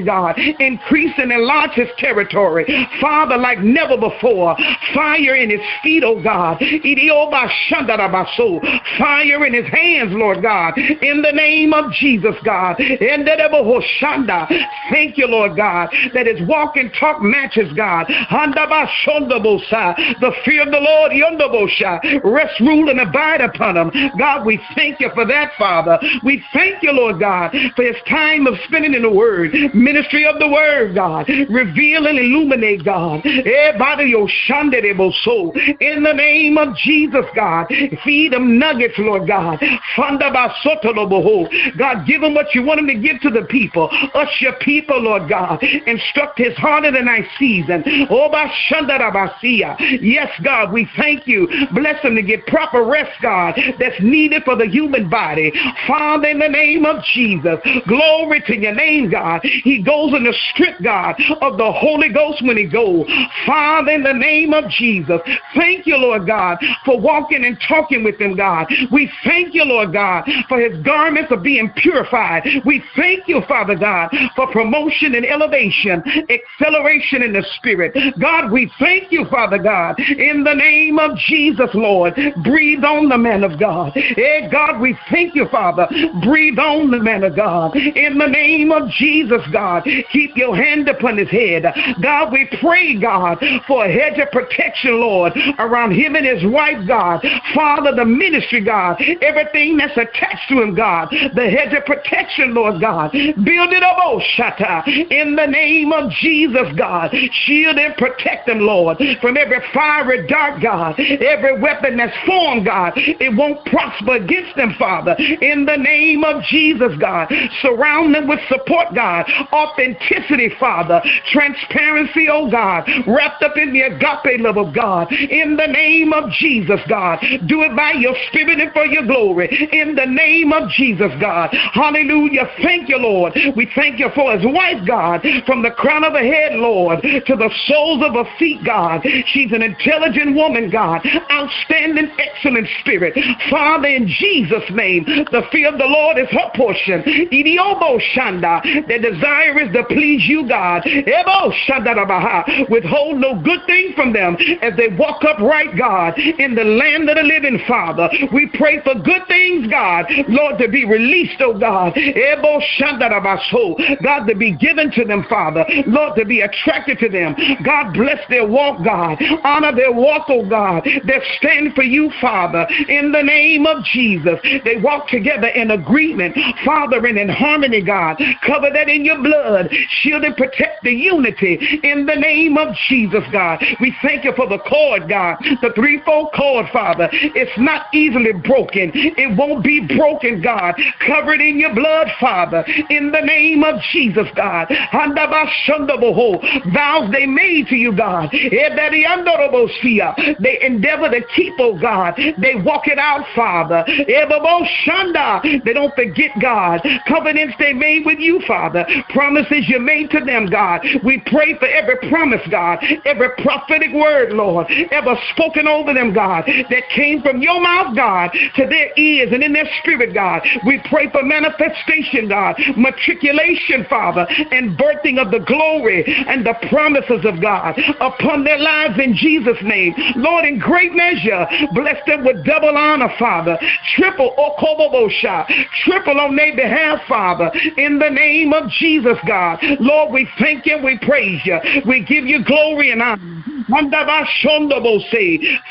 [0.06, 2.66] God, increase and enlarge his territory.
[3.02, 4.56] Father, like never before,
[4.94, 6.62] fire in his feet, oh God.
[8.98, 12.76] Fire in his hands, Lord God, in the name of Jesus, God.
[12.78, 12.98] Thank
[15.18, 18.08] you, Lord God, that his walk and talk matches, God.
[18.08, 18.16] The
[20.46, 21.12] fear of the Lord,
[22.24, 23.92] rest, rule, and abide upon him.
[24.18, 26.00] God, we thank you for that, Father.
[26.24, 29.37] We thank you, Lord God, for his time of spending in the Word,
[29.74, 31.28] ministry of the Word, God.
[31.50, 33.26] Reveal and illuminate, God.
[33.26, 33.44] In
[36.04, 37.68] the name of Jesus, God.
[38.04, 39.60] Feed them nuggets, Lord God.
[41.78, 43.90] God, give them what you want them to give to the people.
[44.14, 45.62] Us, your people, Lord God.
[45.64, 47.84] Instruct his heart in the night season.
[50.02, 51.48] Yes, God, we thank you.
[51.74, 55.52] Bless them to get proper rest, God, that's needed for the human body.
[55.88, 59.27] Father, in the name of Jesus, glory to your name, God.
[59.44, 63.06] He goes in the strip, God, of the Holy Ghost when he goes.
[63.46, 65.20] Father, in the name of Jesus,
[65.56, 68.68] thank you, Lord God, for walking and talking with him, God.
[68.92, 72.48] We thank you, Lord God, for his garments are being purified.
[72.66, 77.96] We thank you, Father God, for promotion and elevation, acceleration in the spirit.
[78.20, 82.16] God, we thank you, Father God, in the name of Jesus, Lord.
[82.44, 83.94] Breathe on the man of God.
[83.94, 85.88] Hey, God, we thank you, Father.
[86.24, 87.76] Breathe on the man of God.
[87.76, 89.17] In the name of Jesus,
[89.52, 91.66] God, keep your hand upon his head.
[92.02, 96.88] God, we pray, God, for a hedge of protection, Lord, around him and his wife,
[96.88, 97.26] God.
[97.54, 102.82] Father, the ministry, God, everything that's attached to him, God, the hedge of protection, Lord
[102.82, 103.12] God.
[103.12, 107.14] Build it up, oh, Shatta, in the name of Jesus, God.
[107.46, 112.94] Shield and protect them, Lord, from every fiery dart, God, every weapon that's formed, God.
[112.96, 115.16] It won't prosper against them, Father.
[115.18, 117.32] In the name of Jesus, God.
[117.62, 119.30] Surround them with support, God.
[119.54, 121.02] Authenticity, Father.
[121.32, 122.90] Transparency, oh God.
[123.06, 125.12] Wrapped up in the agape love of God.
[125.12, 127.20] In the name of Jesus, God.
[127.46, 129.48] Do it by your spirit and for your glory.
[129.72, 131.54] In the name of Jesus, God.
[131.74, 132.50] Hallelujah.
[132.64, 133.38] Thank you, Lord.
[133.56, 135.22] We thank you for his wife, God.
[135.46, 139.06] From the crown of her head, Lord, to the soles of her feet, God.
[139.28, 141.06] She's an intelligent woman, God.
[141.30, 143.14] Outstanding, excellent spirit.
[143.50, 147.04] Father, in Jesus' name, the fear of the Lord is her portion.
[147.04, 148.87] Idiobo Shanda.
[148.88, 150.84] The desire is to please you, God.
[152.70, 157.18] Withhold no good thing from them as they walk upright, God, in the land of
[157.18, 158.10] the living, Father.
[158.34, 161.94] We pray for good things, God, Lord, to be released, oh God.
[164.04, 165.66] God, to be given to them, Father.
[165.86, 167.36] Lord, to be attracted to them.
[167.64, 169.22] God, bless their walk, God.
[169.44, 170.84] Honor their walk, oh God.
[170.84, 174.40] They stand for you, Father, in the name of Jesus.
[174.64, 178.22] They walk together in agreement, Father, and in harmony, God.
[178.46, 179.74] Cover that in your blood.
[180.02, 183.64] Shield and protect the unity in the name of Jesus, God.
[183.80, 187.10] We thank you for the cord, God, the threefold cord, Father.
[187.12, 188.92] It's not easily broken.
[188.94, 190.76] It won't be broken, God.
[191.06, 194.68] Cover it in your blood, Father, in the name of Jesus, God.
[196.74, 198.30] Vows they made to you, God.
[200.08, 202.16] Uh, they endeavor to keep, oh God.
[202.38, 203.84] They walk it out, Father.
[203.88, 206.82] They don't forget, God.
[207.08, 208.67] Covenants they made with you, Father.
[209.10, 210.82] Promises you made to them, God.
[211.04, 212.84] We pray for every promise, God.
[213.06, 218.32] Every prophetic word, Lord, ever spoken over them, God, that came from your mouth, God,
[218.56, 220.42] to their ears and in their spirit, God.
[220.66, 227.26] We pray for manifestation, God, matriculation, Father, and birthing of the glory and the promises
[227.26, 229.94] of God upon their lives in Jesus' name.
[230.16, 233.58] Lord, in great measure, bless them with double honor, Father.
[233.96, 235.46] Triple, oh, okobobosha,
[235.84, 239.60] triple on their behalf, Father, in the name of Jesus, God.
[239.80, 241.60] Lord, we thank you, we praise you.
[241.88, 243.57] We give you glory and honor.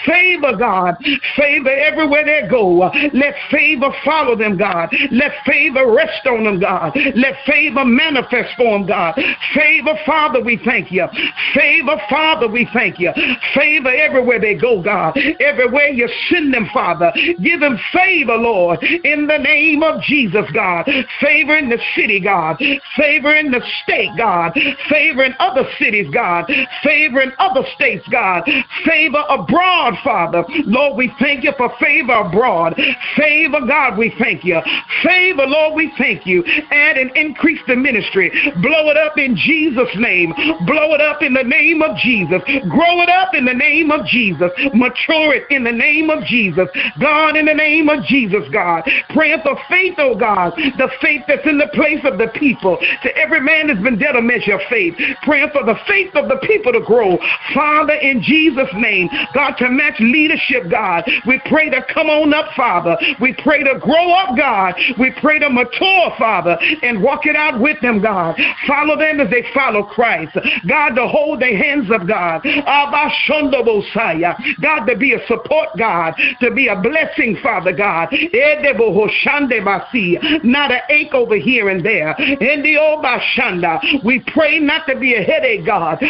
[0.05, 0.97] Favor, God.
[1.37, 2.91] Favor everywhere they go.
[3.15, 4.95] Let favor follow them, God.
[5.11, 6.97] Let favor rest on them, God.
[7.15, 9.19] Let favor manifest for them, God.
[9.55, 11.07] Favor, Father, we thank you.
[11.55, 13.13] Favor, Father, we thank you.
[13.55, 15.17] Favor everywhere they go, God.
[15.41, 17.13] Everywhere you send them, Father.
[17.43, 20.89] Give them favor, Lord, in the name of Jesus, God.
[21.21, 22.59] Favor in the city, God.
[22.97, 24.53] Favor in the state, God.
[24.91, 26.51] Favor in other cities, God.
[26.83, 28.49] Favor in other states states, God.
[28.85, 30.45] Favor abroad, Father.
[30.65, 32.75] Lord, we thank you for favor abroad.
[33.17, 34.61] Favor, God, we thank you.
[35.03, 36.45] Favor, Lord, we thank you.
[36.71, 38.31] Add and increase the ministry.
[38.63, 40.33] Blow it up in Jesus' name.
[40.67, 42.43] Blow it up in the name of Jesus.
[42.69, 44.51] Grow it up in the name of Jesus.
[44.75, 46.69] Mature it in the name of Jesus.
[47.01, 48.83] God, in the name of Jesus, God.
[49.11, 50.55] Praying for faith, oh God.
[50.57, 52.79] The faith that's in the place of the people.
[53.03, 54.95] To every man that's been dead a measure of faith.
[55.23, 57.19] Praying for the faith of the people to grow.
[57.55, 59.11] Father, Father, in Jesus' name.
[59.35, 61.05] God, to match leadership, God.
[61.27, 62.97] We pray to come on up, Father.
[63.21, 64.75] We pray to grow up, God.
[64.99, 68.41] We pray to mature, Father, and walk it out with them, God.
[68.67, 70.39] Follow them as they follow Christ.
[70.67, 72.43] God, to hold their hands up, God.
[74.63, 76.15] God, to be a support, God.
[76.41, 78.09] To be a blessing, Father God.
[80.43, 82.15] Not an ache over here and there.
[82.19, 86.01] In the Obashanda, We pray not to be a headache, God.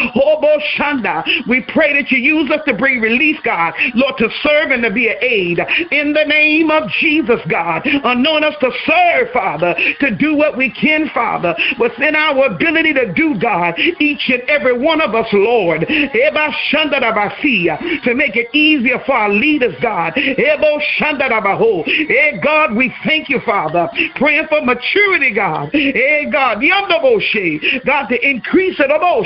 [1.47, 4.83] We we pray that you use us to bring relief, God, Lord, to serve and
[4.83, 5.59] to be an aid.
[5.91, 10.69] In the name of Jesus, God, anoint us to serve, Father, to do what we
[10.69, 15.81] can, Father, within our ability to do, God, each and every one of us, Lord,
[15.87, 16.15] to
[18.13, 20.13] make it easier for our leaders, God.
[20.15, 20.45] Hey,
[22.17, 23.89] eh, God, we thank you, Father.
[24.15, 25.69] Praying for maturity, God.
[25.71, 26.61] Hey, God,
[27.85, 29.25] God, to increase it oh,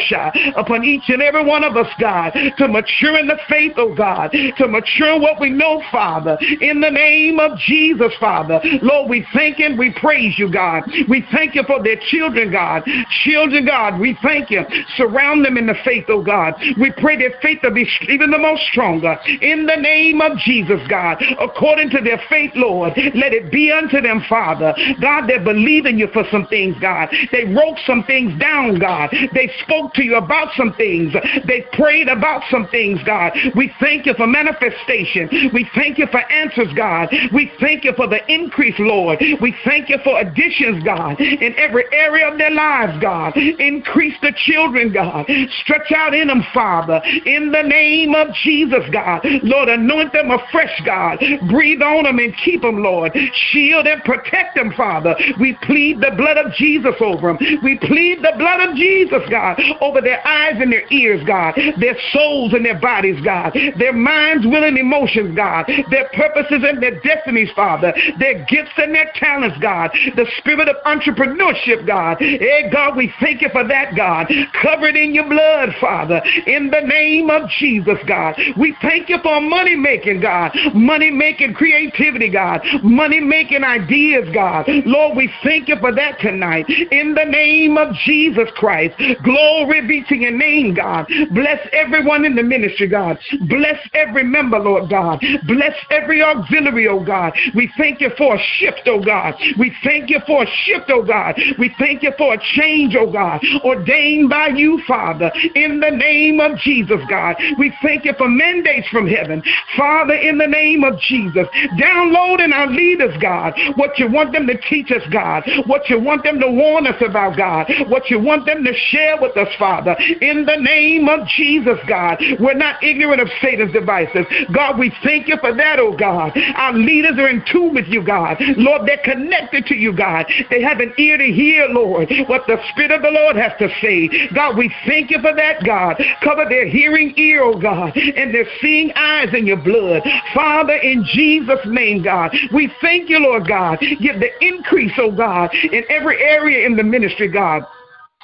[0.56, 2.20] upon each and every one of us, God.
[2.22, 6.82] God, to mature in the faith, oh God, to mature what we know, Father, in
[6.82, 8.59] the name of Jesus, Father.
[8.82, 10.84] Lord, we thank and we praise you, God.
[11.09, 12.84] We thank you for their children, God.
[13.24, 14.63] Children, God, we thank you.
[14.95, 16.53] Surround them in the faith, oh God.
[16.80, 19.17] We pray their faith to be even the most stronger.
[19.41, 24.01] In the name of Jesus, God, according to their faith, Lord, let it be unto
[24.01, 24.74] them, Father.
[25.01, 27.09] God, they believe in you for some things, God.
[27.32, 29.13] They wrote some things down, God.
[29.34, 31.13] They spoke to you about some things.
[31.45, 33.34] They prayed about some things, God.
[33.55, 35.51] We thank you for manifestation.
[35.53, 37.09] We thank you for answers, God.
[37.34, 39.20] We thank you for the increase, Lord.
[39.41, 43.36] We thank you for additions, God, in every area of their lives, God.
[43.38, 45.26] Increase the children, God.
[45.62, 49.22] Stretch out in them, Father, in the name of Jesus, God.
[49.43, 51.20] Lord, anoint them afresh, God.
[51.49, 53.12] Breathe on them and keep them, Lord.
[53.51, 55.16] Shield and protect them, Father.
[55.39, 57.38] We plead the blood of Jesus over them.
[57.64, 61.55] We plead the blood of Jesus, God, over their eyes and their ears, God.
[61.80, 66.82] Their souls and their bodies, God, their minds, will, and emotions, God, their purposes and
[66.82, 72.18] their destinies, Father, their gifts and their talents, God, the spirit of entrepreneurship, God.
[72.20, 74.32] Hey, God, we thank you for that, God.
[74.62, 78.36] Covered in your blood, Father, in the name of Jesus, God.
[78.58, 84.66] We thank you for money making, God, money making creativity, God, money making ideas, God.
[84.86, 86.66] Lord, we thank you for that tonight.
[86.70, 91.08] In the name of Jesus Christ, glory be to your name, God.
[91.32, 93.18] Bless everyone in the ministry, God.
[93.48, 95.24] Bless every member, Lord God.
[95.48, 97.34] Bless every auxiliary, oh God.
[97.56, 99.36] We thank you for a shift, oh God.
[99.58, 101.40] We thank you for a shift, oh God.
[101.58, 106.40] We thank you for a change, oh God, ordained by you, Father, in the name
[106.40, 107.36] of Jesus, God.
[107.58, 109.44] We thank you for mandates from heaven,
[109.78, 111.48] Father, in the name of Jesus.
[111.80, 116.00] Download in our leaders, God, what you want them to teach us, God, what you
[116.00, 119.50] want them to warn us about, God, what you want them to share with us,
[119.58, 121.70] Father, in the name of Jesus.
[121.72, 122.22] Jesus, God.
[122.39, 124.26] We're not ignorant of Satan's devices.
[124.53, 126.38] God, we thank you for that, oh God.
[126.55, 128.38] Our leaders are in tune with you, God.
[128.57, 130.26] Lord, they're connected to you, God.
[130.49, 133.69] They have an ear to hear, Lord, what the Spirit of the Lord has to
[133.82, 134.30] say.
[134.34, 136.01] God, we thank you for that, God.
[136.24, 140.03] Cover their hearing ear, oh God, and their seeing eyes in your blood.
[140.34, 143.80] Father, in Jesus' name, God, we thank you, Lord God.
[143.80, 147.65] Give the increase, oh God, in every area in the ministry, God.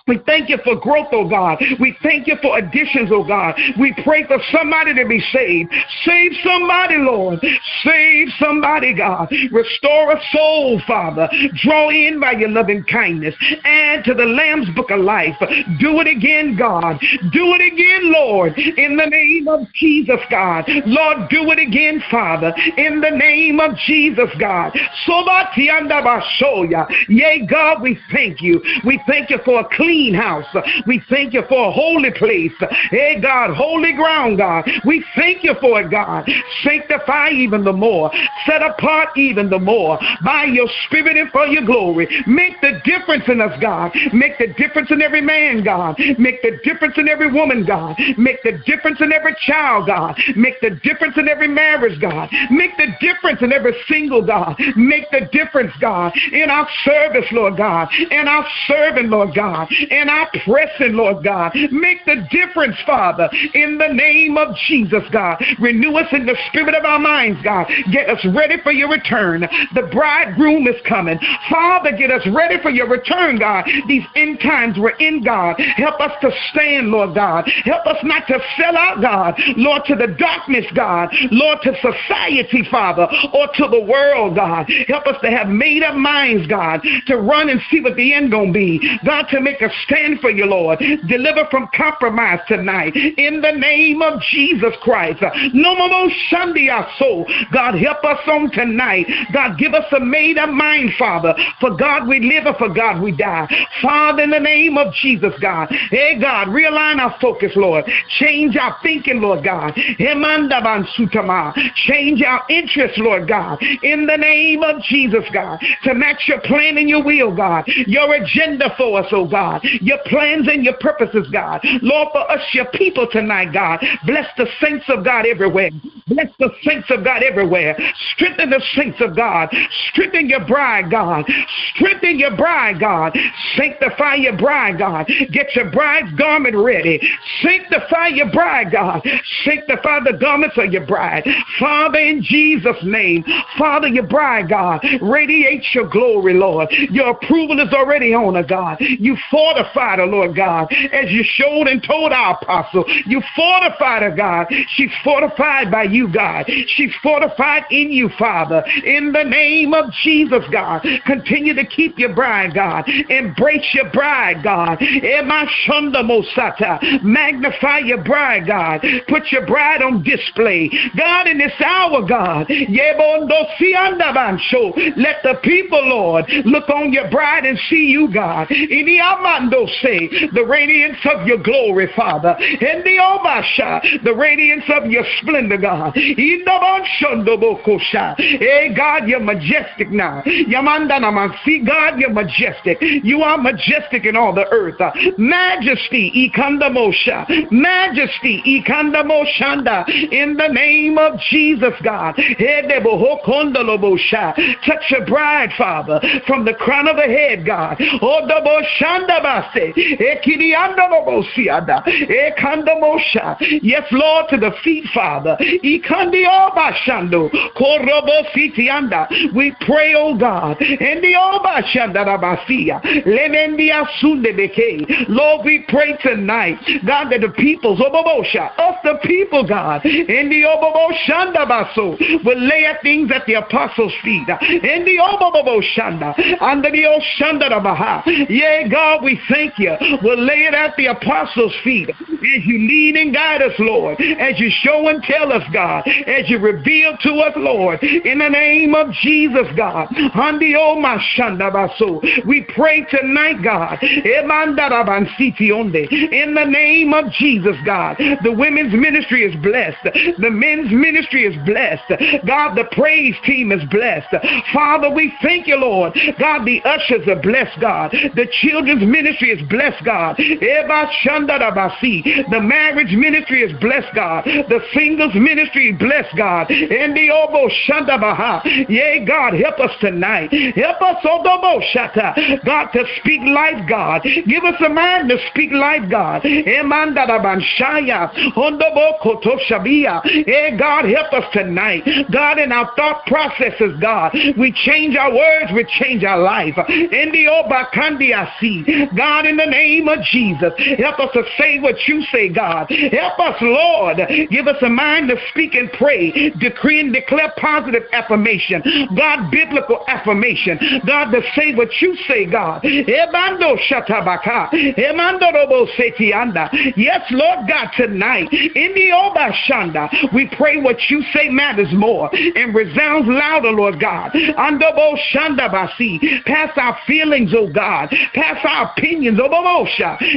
[0.07, 1.61] We thank you for growth, oh God.
[1.79, 3.59] We thank you for additions, oh God.
[3.79, 5.73] We pray for somebody to be saved.
[6.05, 7.39] Save somebody, Lord.
[7.83, 9.29] Save somebody, God.
[9.51, 11.27] Restore a soul, Father.
[11.63, 13.35] Draw in by your loving kindness.
[13.65, 15.35] Add to the Lamb's book of life.
[15.79, 16.99] Do it again, God.
[17.33, 18.57] Do it again, Lord.
[18.57, 20.65] In the name of Jesus, God.
[20.85, 22.53] Lord, do it again, Father.
[22.77, 24.73] In the name of Jesus, God.
[27.09, 28.61] Yea, God, we thank you.
[28.85, 30.45] We thank you for a clean clean house.
[30.85, 32.53] We thank you for a holy place.
[32.91, 34.69] Hey, God, holy ground, God.
[34.85, 36.29] We thank you for it, God.
[36.63, 38.11] Sanctify even the more.
[38.45, 42.07] Set apart even the more by your spirit and for your glory.
[42.27, 43.91] Make the difference in us, God.
[44.13, 45.97] Make the difference in every man, God.
[46.19, 47.95] Make the difference in every woman, God.
[48.17, 50.15] Make the difference in every child, God.
[50.35, 52.29] Make the difference in every marriage, God.
[52.51, 54.55] Make the difference in every single, God.
[54.75, 60.09] Make the difference, God, in our service, Lord God, in our serving, Lord God, and
[60.09, 61.53] I our pressing, Lord God.
[61.71, 65.43] Make the difference, Father, in the name of Jesus, God.
[65.59, 67.67] Renew us in the spirit of our minds, God.
[67.91, 69.41] Get us ready for your return.
[69.73, 71.19] The bridegroom is coming.
[71.49, 73.65] Father, get us ready for your return, God.
[73.87, 75.59] These end times we're in, God.
[75.59, 77.49] Help us to stand, Lord God.
[77.63, 79.39] Help us not to sell out, God.
[79.55, 81.09] Lord, to the darkness, God.
[81.31, 84.69] Lord, to society, Father, or to the world, God.
[84.87, 88.31] Help us to have made up minds, God, to run and see what the end
[88.31, 88.79] gonna be.
[89.05, 90.79] God, to make a stand for you, Lord.
[91.07, 95.23] Deliver from compromise tonight in the name of Jesus Christ.
[95.53, 97.25] No more Sunday, our soul.
[97.51, 99.07] God, help us on tonight.
[99.33, 101.35] God, give us a made up mind, Father.
[101.59, 103.47] For God we live and for God we die.
[103.81, 105.67] Father, in the name of Jesus, God.
[105.89, 107.85] Hey, God, realign our focus, Lord.
[108.19, 109.73] Change our thinking, Lord God.
[111.75, 113.61] Change our interest, Lord God.
[113.83, 115.59] In the name of Jesus, God.
[115.83, 117.65] To match your plan and your will, God.
[117.85, 121.61] Your agenda for us, oh God your plans and your purposes, God.
[121.81, 123.83] Lord, for us, your people tonight, God.
[124.05, 125.69] Bless the saints of God everywhere.
[126.07, 127.77] Bless the saints of God everywhere.
[128.13, 129.53] Strengthen the saints of God.
[129.89, 131.25] Strengthen your bride, God.
[131.75, 133.17] Strengthen your bride, God.
[133.55, 135.07] Sanctify your bride, God.
[135.31, 136.99] Get your bride's garment ready.
[137.41, 139.01] Sanctify your bride, God.
[139.43, 141.27] Sanctify the garments of your bride.
[141.59, 143.23] Father, in Jesus' name,
[143.57, 146.69] Father, your bride, God, radiate your glory, Lord.
[146.89, 148.77] Your approval is already on her, God.
[148.79, 149.17] You
[149.57, 152.85] fortified her, Lord God, as you showed and told our apostle.
[153.05, 154.47] You fortified her, God.
[154.75, 156.49] She's fortified by you, God.
[156.67, 158.63] She's fortified in you, Father.
[158.83, 160.85] In the name of Jesus, God.
[161.05, 162.87] Continue to keep your bride, God.
[163.09, 164.79] Embrace your bride, God.
[167.03, 168.85] Magnify your bride, God.
[169.07, 170.69] Put your bride on display.
[170.97, 172.47] God, in this hour, God.
[174.97, 178.47] Let the people, Lord, look on your bride and see you, God.
[179.81, 182.35] Say, the radiance of your glory, Father.
[182.39, 185.95] In the Obasha, the radiance of your splendor, God.
[185.95, 186.51] In the
[188.17, 190.21] Hey, God, you're majestic now.
[190.25, 192.77] Yamandana see, God, you're majestic.
[192.81, 194.79] You are majestic in all the earth.
[195.17, 197.51] Majesty, Ikandamosha.
[197.51, 199.87] Majesty, Ikandamoshanda.
[200.11, 202.15] In the name of Jesus, God.
[204.65, 207.77] Touch your bride, Father, from the crown of the head, God.
[208.01, 208.25] Oh,
[210.37, 210.53] the
[213.61, 215.37] Yes, Lord, to the feet, Father.
[219.33, 220.57] We pray, oh God.
[225.09, 229.81] Lord, we pray tonight, God, that the peoples, of the people, God,
[230.29, 230.43] the
[232.23, 234.27] will lay things at the apostles' feet.
[234.27, 237.47] In the Oboboshanda, under the Oshanda,
[238.29, 239.75] yeah, God, we thank you.
[240.01, 244.39] We'll lay it at the apostles' feet as you lead and guide us, Lord, as
[244.39, 248.75] you show and tell us, God, as you reveal to us, Lord, in the name
[248.75, 249.87] of Jesus, God.
[252.25, 254.27] We pray tonight, God, in
[256.33, 257.97] the name of Jesus, God.
[258.23, 259.83] The women's ministry is blessed.
[260.19, 262.25] The men's ministry is blessed.
[262.25, 264.15] God, the praise team is blessed.
[264.53, 265.97] Father, we thank you, Lord.
[266.19, 267.91] God, the ushers are blessed, God.
[267.91, 270.17] The children's ministry ministry is blessed, God.
[270.17, 270.65] The
[272.41, 274.25] marriage ministry is blessed, God.
[274.25, 276.49] The singles ministry is blessed, God.
[276.49, 276.97] Yea,
[279.05, 280.33] God, help us tonight.
[280.55, 282.43] Help us, Odobo Shata.
[282.43, 284.01] God, to speak life, God.
[284.03, 286.23] Give us a mind to speak life, God.
[286.23, 286.61] Hey,
[290.57, 291.83] God, help us tonight.
[292.11, 296.57] God, in our thought processes, God, we change our words, we change our life.
[296.67, 298.96] In the Obakandiasi.
[298.97, 302.67] God, in the name of Jesus, help us to say what you say, God.
[302.69, 303.97] Help us, Lord.
[304.31, 308.63] Give us a mind to speak and pray, decree and declare positive affirmation.
[308.95, 310.59] God, biblical affirmation.
[310.85, 312.61] God, to say what you say, God.
[316.75, 322.55] Yes, Lord God, tonight, in the Obashanda, we pray what you say matters more and
[322.55, 324.11] resounds louder, Lord God.
[326.25, 327.93] Past our feelings, oh God.
[328.13, 329.67] Past our opinions, oh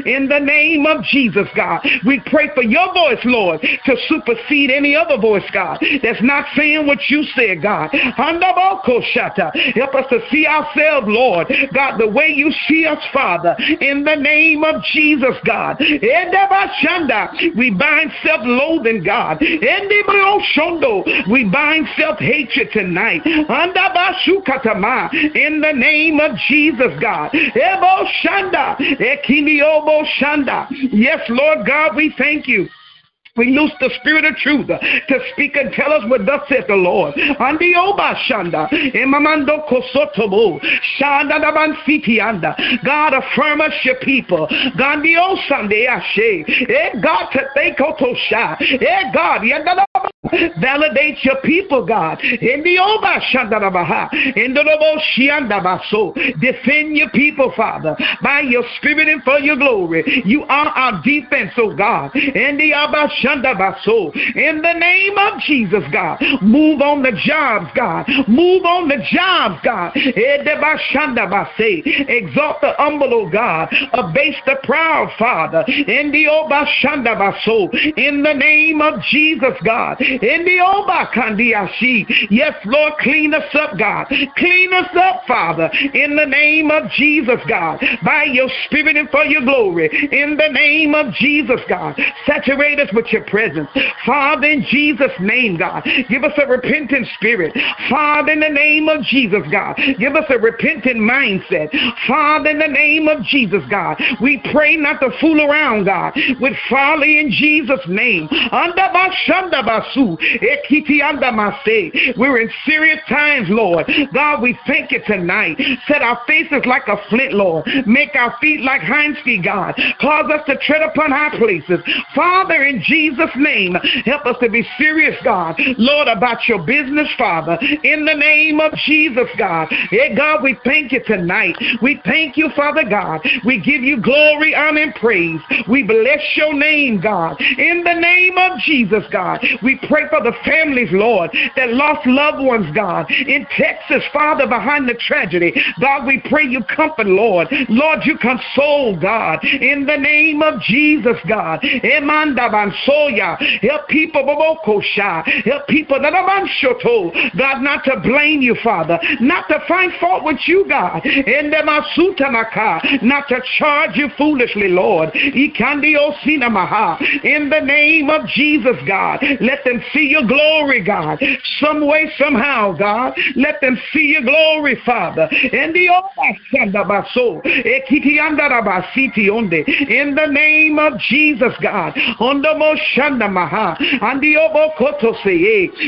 [0.05, 1.81] In the name of Jesus, God.
[2.07, 6.87] We pray for your voice, Lord, to supersede any other voice, God, that's not saying
[6.87, 7.91] what you said, God.
[7.93, 14.17] Help us to see ourselves, Lord, God, the way you see us, Father, in the
[14.17, 15.79] name of Jesus, God.
[15.81, 19.41] We bind self loathing, God.
[19.41, 23.23] We bind self hatred tonight.
[25.35, 27.31] In the name of Jesus, God.
[30.71, 32.69] Yes, Lord God, we thank you.
[33.41, 36.75] We loose the spirit of truth to speak and tell us what thus saith the
[36.75, 37.15] Lord.
[37.15, 40.61] Andi oba shanda, emamando kosotobo,
[41.01, 42.55] shanda dabansiti anda.
[42.85, 44.47] God affirm us your people.
[44.77, 46.45] Gandi o sande ashe.
[46.69, 47.79] Eh God to think
[48.29, 48.57] sha.
[48.61, 49.87] Eh God, yanda
[50.61, 52.21] Validate your people, God.
[52.21, 54.37] In the Oba Shandarabaha.
[54.37, 56.15] In the Lobo Shiandabaso.
[56.41, 60.23] Defend your people, Father, by your spirit and for your glory.
[60.27, 62.15] You are our defense, oh God.
[62.15, 63.09] In the Abba.
[64.37, 66.21] In the name of Jesus, God.
[66.43, 68.09] Move on the jobs, God.
[68.29, 69.93] Move on the jobs, God.
[72.09, 73.69] Exalt the humble, oh God.
[73.93, 75.65] Abase the proud, Father.
[75.69, 76.21] In the.
[77.97, 80.01] In the name of Jesus, God.
[80.01, 82.29] In the Obakandiashi.
[82.31, 84.07] Yes, Lord, clean us up, God.
[84.37, 89.25] Clean us up, Father, in the name of Jesus, God, by your spirit and for
[89.25, 89.89] your glory.
[90.13, 92.01] In the name of Jesus, God.
[92.27, 93.69] Saturate us with your presence.
[94.07, 95.87] Father, in Jesus' name, God.
[96.09, 97.57] Give us a repentant spirit.
[97.89, 99.79] Father, in the name of Jesus, God.
[99.99, 101.71] Give us a repentant mindset.
[102.07, 104.01] Father, in the name of Jesus, God.
[104.21, 108.29] We pray not to fool around, God, with folly in Jesus' name.
[112.17, 113.91] We're in serious times, Lord.
[114.13, 115.61] God, we thank you tonight.
[115.87, 117.67] Set our faces like a flint, Lord.
[117.87, 119.75] Make our feet like hinds feet, God.
[120.01, 121.81] Cause us to tread upon high places.
[122.15, 123.00] Father, in Jesus'
[123.37, 123.75] name,
[124.05, 125.61] help us to be serious, God.
[125.79, 127.59] Lord, about your business, Father.
[127.83, 129.69] In the name of Jesus, God.
[129.91, 131.57] Hey, God, we thank you tonight.
[131.81, 133.21] We thank you, Father God.
[133.45, 135.41] We give you glory, honor, and praise.
[135.69, 137.41] We bless your name, God.
[137.41, 139.45] In the name of Jesus, God.
[139.63, 144.89] We pray for the families, Lord, that lost loved ones, God, in Texas, Father, behind
[144.89, 145.53] the tragedy.
[145.81, 147.49] God, we pray you comfort, Lord.
[147.69, 151.61] Lord, you console, God, in the name of Jesus, God.
[153.63, 154.25] Help people,
[155.45, 156.25] help people are
[157.37, 161.63] God, not to blame you, Father, not to find fault with you, God, in the
[163.03, 165.11] not to charge you foolishly, Lord.
[165.15, 165.53] In
[167.51, 171.23] the name of Jesus, God, let them see your glory, God.
[171.61, 173.19] Some way, somehow, God.
[173.37, 175.29] Let them see your glory, Father.
[175.31, 175.89] In the
[179.89, 181.95] in the name of Jesus, God.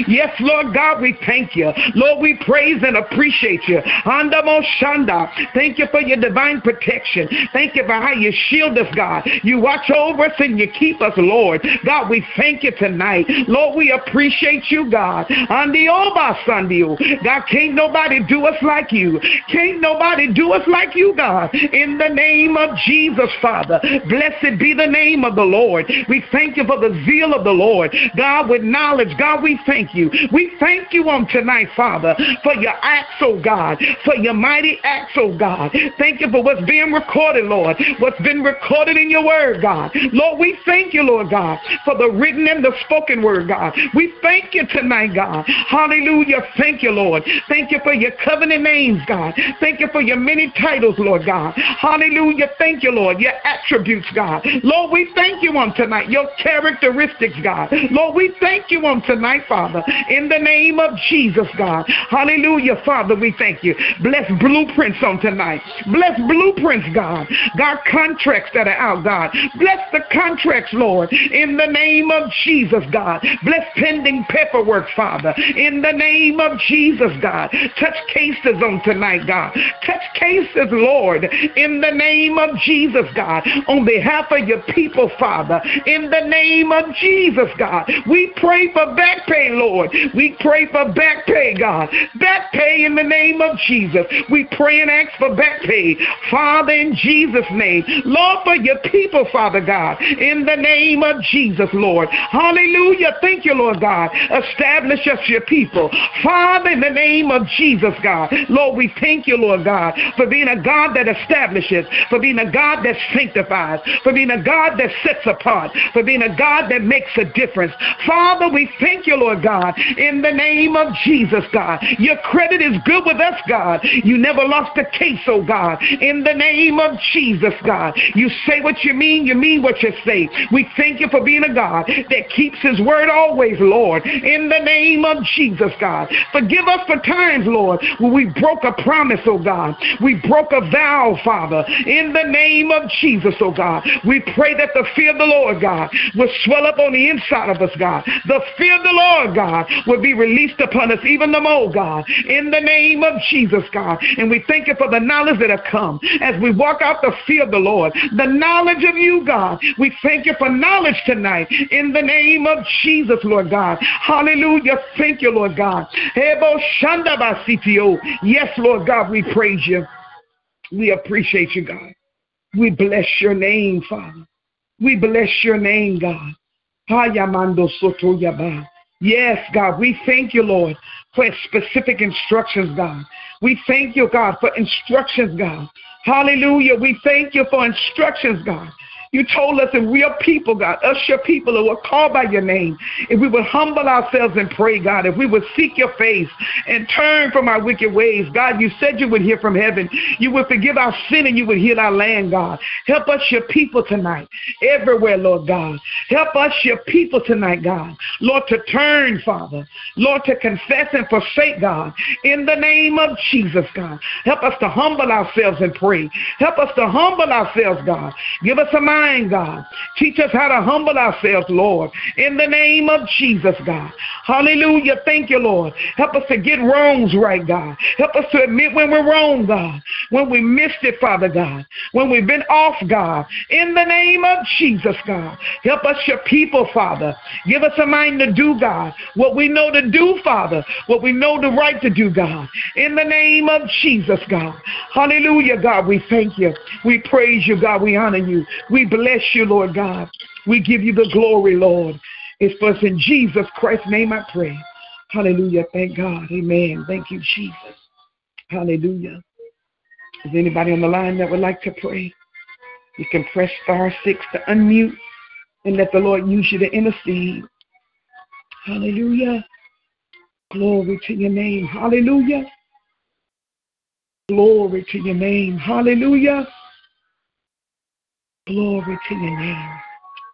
[0.09, 1.73] Yes, Lord God, we thank you.
[1.95, 3.79] Lord, we praise and appreciate you.
[4.05, 7.29] Andamo Shanda, thank you for your divine protection.
[7.53, 9.29] Thank you for how you shield us, God.
[9.43, 11.67] You watch over us and you keep us, Lord.
[11.85, 13.27] God, we thank you tonight.
[13.49, 15.31] Lord, we appreciate you, God.
[15.49, 16.99] On the Oba Sandio.
[17.25, 19.21] God, can't nobody do us like you.
[19.51, 21.55] Can't nobody do us like you, God.
[21.55, 23.81] In the name of Jesus, Father.
[24.09, 25.91] Blessed be the name of the Lord.
[26.09, 27.95] We thank you for the zeal of the Lord.
[28.17, 30.11] God, with knowledge, God, we thank you.
[30.33, 35.13] We thank you on tonight, Father, for your acts, oh God, for your mighty acts,
[35.17, 35.75] oh God.
[35.99, 39.91] Thank you for what's being recorded, Lord, what's been recorded in your word, God.
[40.13, 43.75] Lord, we thank you, Lord God, for the written and the spoken word, God.
[43.95, 45.45] We thank you tonight, God.
[45.69, 46.43] Hallelujah.
[46.59, 47.23] Thank you, Lord.
[47.49, 49.35] Thank you for your covenant names, God.
[49.61, 51.55] Thank you for your many titles, Lord God.
[51.55, 52.51] Hallelujah.
[52.59, 53.21] Thank you, Lord.
[53.21, 54.47] Your attributes, God.
[54.63, 56.09] Lord, we thank you on tonight.
[56.11, 56.29] Your
[56.73, 57.73] characteristics, God.
[57.91, 59.83] Lord, we thank you on tonight, Father.
[60.09, 61.85] In the name of Jesus, God.
[62.11, 63.75] Hallelujah, Father, we thank you.
[64.03, 65.63] Bless blueprints on tonight.
[65.87, 67.29] Bless blueprints, God.
[67.57, 69.31] God, contracts that are out, God.
[69.59, 71.13] Bless the contracts, Lord.
[71.13, 73.25] In the name of Jesus, God.
[73.45, 75.35] Bless pending paperwork, Father.
[75.57, 77.51] In the name of Jesus, God.
[77.79, 79.57] Touch cases on tonight, God.
[79.85, 81.25] Touch cases, Lord.
[81.57, 83.47] In the name of Jesus, God.
[83.69, 85.61] On behalf of your people, Father.
[85.87, 87.91] In the name of Jesus, God.
[88.09, 89.91] We pray for back pay, Lord.
[90.15, 91.89] We pray for back pay, God.
[92.21, 94.07] Back pay in the name of Jesus.
[94.31, 95.97] We pray and ask for back pay.
[96.31, 97.85] Father, in Jesus' name.
[98.05, 100.01] Lord, for your people, Father God.
[100.03, 102.09] In the name of Jesus, Lord.
[102.11, 103.17] Hallelujah.
[103.21, 104.11] Thank you, Lord God.
[104.13, 105.91] Establish us, your people.
[106.23, 108.33] Father, in the name of Jesus, God.
[108.49, 112.51] Lord, we thank you, Lord God, for being a God that establishes, for being a
[112.51, 116.83] God that sanctifies, for being a God that sets apart, for being a God that
[116.83, 117.73] makes a difference.
[118.07, 121.81] Father, we thank you, Lord God, in the name of Jesus, God.
[121.99, 123.81] Your credit is good with us, God.
[123.83, 125.83] You never lost a case, oh God.
[125.83, 127.99] In the name of Jesus, God.
[128.15, 130.29] You say what you mean, you mean what you say.
[130.53, 134.05] We thank you for being a God that keeps his word always, Lord.
[134.07, 136.13] In the name of Jesus, God.
[136.33, 139.77] Forgive us for times, Lord, when we broke a promise, oh God.
[140.03, 141.65] We broke a vow, Father.
[141.87, 143.87] In the name of Jesus, oh God.
[144.07, 147.51] We pray that the fear of the Lord, God, will swell up on the inside
[147.55, 148.05] of us, God.
[148.27, 152.05] The fear of the Lord, God, will be released upon us even the more, God.
[152.27, 153.99] In the name of Jesus, God.
[154.19, 157.13] And we thank you for the knowledge that have come as we walk out the
[157.27, 157.93] fear of the Lord.
[158.17, 159.61] The knowledge of you, God.
[159.79, 161.49] We thank you for knowledge tonight.
[161.71, 163.79] In the name of Jesus, Lord God.
[163.81, 164.79] Hallelujah.
[164.99, 165.87] Thank you, Lord God.
[168.23, 169.85] Yes, Lord God, we praise you.
[170.71, 171.93] We appreciate you, God.
[172.57, 174.27] We bless your name, Father.
[174.83, 176.33] We bless your name, God.
[179.01, 180.77] Yes, God, we thank you, Lord,
[181.15, 183.05] for specific instructions, God.
[183.41, 185.69] We thank you, God, for instructions, God.
[186.05, 186.75] Hallelujah.
[186.77, 188.69] We thank you for instructions, God.
[189.13, 192.23] You told us if we are people, God, us your people who are called by
[192.23, 192.79] your name,
[193.11, 196.31] if we would humble ourselves and pray, God, if we would seek your face
[196.67, 199.91] and turn from our wicked ways, God, you said you would hear from heaven.
[200.19, 202.59] You would forgive our sin and you would heal our land, God.
[202.87, 204.27] Help us, your people, tonight,
[204.67, 205.79] everywhere, Lord God.
[206.09, 207.95] Help us, your people, tonight, God.
[208.23, 209.69] Lord, to turn, Father.
[209.99, 211.93] Lord, to confess and forsake, God.
[212.25, 214.01] In the name of Jesus, God.
[214.25, 216.09] Help us to humble ourselves and pray.
[216.39, 218.15] Help us to humble ourselves, God.
[218.43, 219.67] Give us a mind mind, God.
[219.97, 221.91] Teach us how to humble ourselves, Lord.
[222.17, 223.93] In the name of Jesus, God.
[224.25, 224.97] Hallelujah.
[225.05, 225.75] Thank you, Lord.
[225.97, 227.77] Help us to get wrongs right, God.
[227.99, 229.83] Help us to admit when we're wrong, God.
[230.11, 231.67] When we missed it, Father God.
[231.93, 233.27] When we've been off, God.
[233.51, 235.39] In the name of Jesus, God.
[235.65, 237.15] Help us, your people, Father.
[237.47, 238.95] Give us a mind to do, God.
[239.15, 240.65] What we know to do, Father.
[240.87, 242.49] What we know the right to do, God.
[242.77, 244.55] In the name of Jesus, God.
[244.95, 245.87] Hallelujah, God.
[245.87, 246.55] We thank you.
[246.85, 247.83] We praise you, God.
[247.83, 248.47] We honor you.
[248.71, 250.09] We bless you, Lord God.
[250.47, 252.01] We give you the glory, Lord.
[252.41, 254.57] It's for us in Jesus Christ's name I pray.
[255.11, 255.65] Hallelujah.
[255.73, 256.31] Thank God.
[256.31, 256.85] Amen.
[256.87, 257.77] Thank you, Jesus.
[258.49, 259.23] Hallelujah.
[260.25, 262.13] Is anybody on the line that would like to pray?
[262.99, 264.95] You can press star six to unmute
[265.65, 267.45] and let the Lord use you to intercede.
[268.65, 269.45] Hallelujah.
[270.53, 271.67] Glory to your name.
[271.67, 272.45] Hallelujah.
[274.29, 275.59] Glory to your name.
[275.59, 276.47] Hallelujah.
[278.49, 279.71] Glory to your name.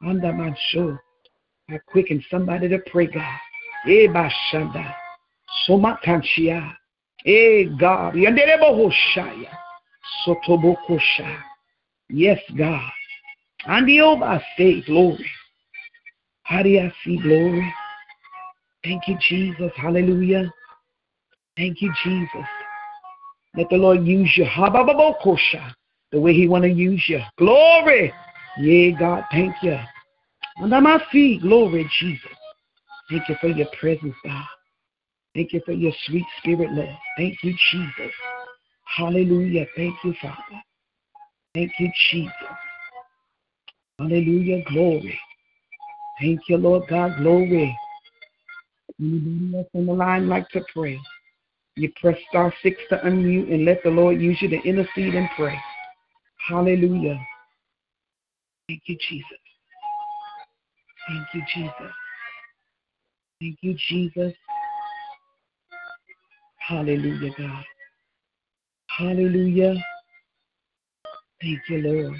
[0.07, 0.97] Under my show.
[1.69, 3.39] I quicken somebody to pray, God.
[3.87, 4.95] Eh, bashanda.
[5.69, 6.73] Somatanshia.
[7.27, 8.15] Eh, God.
[8.15, 9.51] Yanderebohoshaya.
[10.27, 11.39] Sotobokosha.
[12.09, 12.91] Yes, God.
[13.67, 15.31] And the say glory.
[16.45, 17.75] How do I see glory?
[18.85, 19.71] Thank you, Jesus.
[19.77, 20.51] Hallelujah.
[21.59, 22.49] Thank you, Jesus.
[23.55, 24.47] Let the Lord use you.
[24.47, 25.75] Habababokosha
[26.13, 27.21] the way he want to use you.
[27.39, 28.13] Glory.
[28.59, 29.79] Yeah, God, thank you.
[30.63, 32.31] Under my feet, glory, Jesus.
[33.11, 34.45] Thank you for your presence, God.
[35.35, 36.97] Thank you for your sweet spirit, Lord.
[37.17, 38.13] Thank you, Jesus.
[38.97, 39.67] Hallelujah.
[39.77, 40.63] Thank you, Father.
[41.55, 42.33] Thank you, Jesus.
[43.99, 44.65] Hallelujah.
[44.65, 45.19] Glory.
[46.21, 47.19] Thank you, Lord God.
[47.19, 47.77] Glory.
[49.01, 50.99] Anybody else on the line like to pray?
[51.77, 55.29] You press star six to unmute and let the Lord use you to intercede and
[55.37, 55.57] pray.
[56.49, 57.21] Hallelujah.
[58.69, 59.39] Thank you, Jesus.
[61.07, 61.93] Thank you, Jesus.
[63.39, 64.33] Thank you, Jesus.
[66.67, 67.65] Hallelujah, God.
[68.97, 69.75] Hallelujah.
[71.43, 72.17] Thank you, Lord.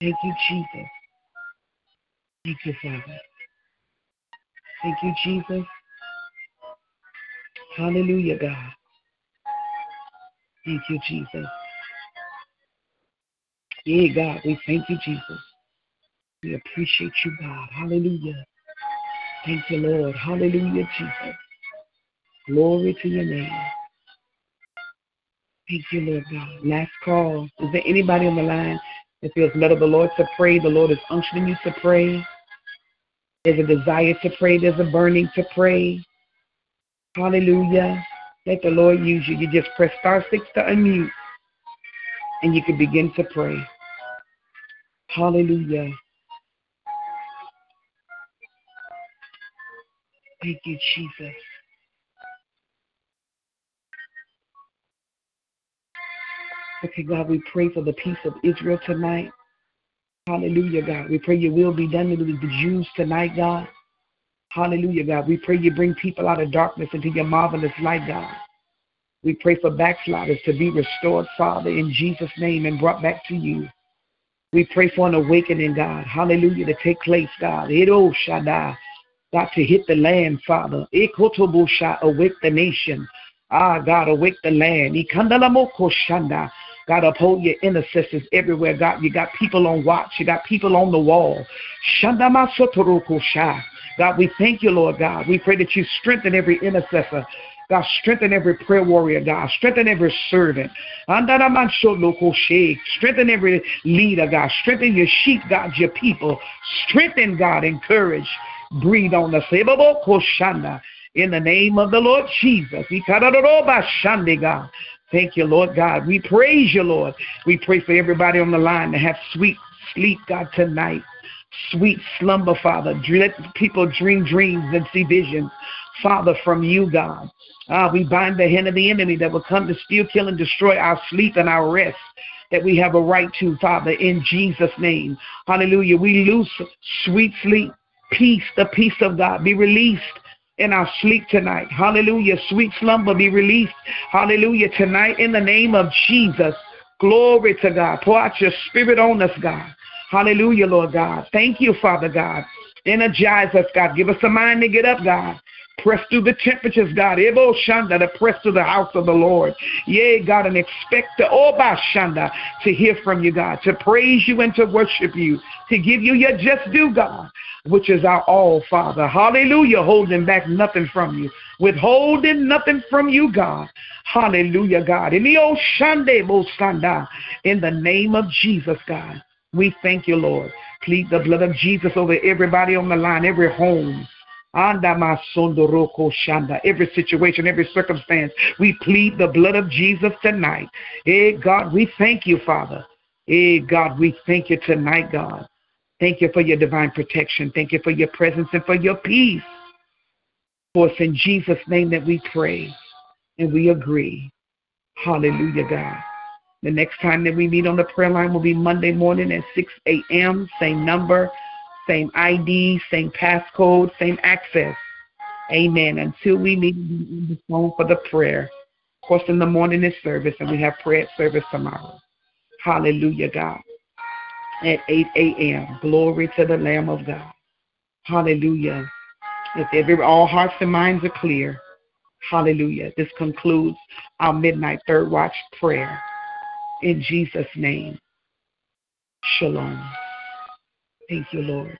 [0.00, 0.88] Thank you, Jesus.
[2.44, 3.18] Thank you, Father.
[4.82, 5.66] Thank you, Jesus.
[7.78, 8.72] Hallelujah, God.
[10.66, 11.46] Thank you, Jesus.
[13.86, 15.40] Yeah, God, we thank you, Jesus.
[16.42, 17.68] We appreciate you, God.
[17.70, 18.44] Hallelujah.
[19.44, 20.16] Thank you, Lord.
[20.16, 21.36] Hallelujah, Jesus.
[22.48, 23.48] Glory to your name.
[25.68, 26.48] Thank you, Lord God.
[26.64, 27.44] Last call.
[27.60, 28.80] Is there anybody on the line
[29.22, 30.58] that feels led of the Lord to pray?
[30.58, 32.26] The Lord is unctioning you to pray.
[33.44, 34.58] There's a desire to pray.
[34.58, 36.04] There's a burning to pray.
[37.14, 38.04] Hallelujah.
[38.46, 39.36] Let the Lord use you.
[39.36, 41.08] You just press star six to unmute
[42.42, 43.56] and you can begin to pray.
[45.08, 45.90] Hallelujah.
[50.42, 51.34] Thank you, Jesus.
[56.84, 59.30] Okay, God, we pray for the peace of Israel tonight.
[60.26, 61.10] Hallelujah, God.
[61.10, 63.66] We pray your will be done with the Jews tonight, God.
[64.50, 65.28] Hallelujah, God.
[65.28, 68.32] We pray you bring people out of darkness into your marvelous light, God.
[69.22, 73.34] We pray for backsliders to be restored, Father, in Jesus' name and brought back to
[73.34, 73.68] you.
[74.52, 76.06] We pray for an awakening, God.
[76.06, 77.70] Hallelujah, to take place, God.
[77.70, 78.76] Edo Shaddai.
[79.32, 80.86] God, to hit the land, Father.
[80.94, 83.06] Ekotobusha, awake the nation.
[83.50, 84.94] Ah, God, awake the land.
[84.94, 86.50] Ikandalamoko Shanda.
[86.86, 88.76] God, uphold your intercessors everywhere.
[88.76, 90.12] God, you got people on watch.
[90.18, 91.44] You got people on the wall.
[92.00, 93.60] Shandamasotorokosha.
[93.98, 95.26] God, we thank you, Lord God.
[95.28, 97.26] We pray that you strengthen every intercessor.
[97.68, 99.50] God, strengthen every prayer warrior, God.
[99.58, 100.70] Strengthen every servant.
[102.96, 104.50] Strengthen every leader, God.
[104.62, 106.38] Strengthen your sheep, God, your people.
[106.88, 108.28] Strengthen, God, encourage.
[108.82, 109.44] Breathe on us.
[111.14, 112.86] In the name of the Lord Jesus.
[114.40, 114.70] God.
[115.12, 116.06] Thank you, Lord God.
[116.06, 117.14] We praise you, Lord.
[117.46, 119.56] We pray for everybody on the line to have sweet
[119.94, 121.02] sleep, God, tonight.
[121.70, 123.00] Sweet slumber, Father.
[123.08, 125.50] Let people dream dreams and see visions,
[126.02, 127.30] Father, from you, God.
[127.68, 130.38] Ah, we bind the hand of the enemy that will come to steal, kill, and
[130.38, 131.96] destroy our sleep and our rest
[132.50, 135.18] that we have a right to, Father, in Jesus' name.
[135.46, 135.96] Hallelujah.
[135.96, 136.50] We lose
[137.04, 137.72] sweet sleep,
[138.12, 140.02] peace, the peace of God be released
[140.58, 141.68] in our sleep tonight.
[141.70, 142.36] Hallelujah.
[142.48, 143.74] Sweet slumber be released.
[144.10, 144.68] Hallelujah.
[144.76, 146.54] Tonight in the name of Jesus.
[147.00, 148.00] Glory to God.
[148.02, 149.74] Pour out your spirit on us, God.
[150.10, 151.26] Hallelujah, Lord God.
[151.32, 152.44] Thank you, Father God.
[152.86, 153.96] Energize us, God.
[153.96, 155.40] Give us a mind to get up, God.
[155.82, 157.18] Press through the temperatures, God.
[157.20, 159.54] Ebo Shanda to press through the house of the Lord.
[159.86, 162.30] Yea, God, and expect the Oba Shanda
[162.64, 166.14] to hear from you, God, to praise you and to worship you, to give you
[166.14, 167.30] your just due, God,
[167.66, 169.06] which is our all, Father.
[169.06, 169.82] Hallelujah.
[169.82, 173.68] Holding back nothing from you, withholding nothing from you, God.
[174.04, 175.12] Hallelujah, God.
[175.12, 177.06] In the Oshande Bosanda,
[177.44, 179.22] in the name of Jesus, God.
[179.52, 180.52] We thank you, Lord.
[180.82, 184.06] Plead the blood of Jesus over everybody on the line, every home.
[186.64, 190.68] Every situation, every circumstance, we plead the blood of Jesus tonight.
[191.04, 192.84] Hey, God, we thank you, Father.
[193.26, 195.46] Hey, God, we thank you tonight, God.
[196.00, 197.52] Thank you for your divine protection.
[197.54, 199.42] Thank you for your presence and for your peace.
[200.74, 202.74] For it's in Jesus' name that we pray
[203.38, 204.30] and we agree.
[204.94, 205.96] Hallelujah, God.
[206.62, 209.44] The next time that we meet on the prayer line will be Monday morning at
[209.54, 210.48] 6 a.m.
[210.58, 211.30] Same number,
[211.86, 214.76] same ID, same passcode, same access.
[215.50, 215.98] Amen.
[215.98, 218.50] Until we meet on the phone for the prayer.
[219.02, 221.98] Of course, in the morning is service, and we have prayer service tomorrow.
[222.64, 223.60] Hallelujah, God.
[224.62, 225.78] At 8 a.m.
[225.80, 227.32] Glory to the Lamb of God.
[228.02, 228.90] Hallelujah.
[229.54, 231.60] If every all hearts and minds are clear,
[232.28, 232.92] hallelujah.
[232.96, 233.78] This concludes
[234.20, 236.00] our midnight third watch prayer.
[236.82, 237.98] In Jesus' name.
[239.38, 239.82] Shalom.
[241.08, 241.78] Thank you, Lord.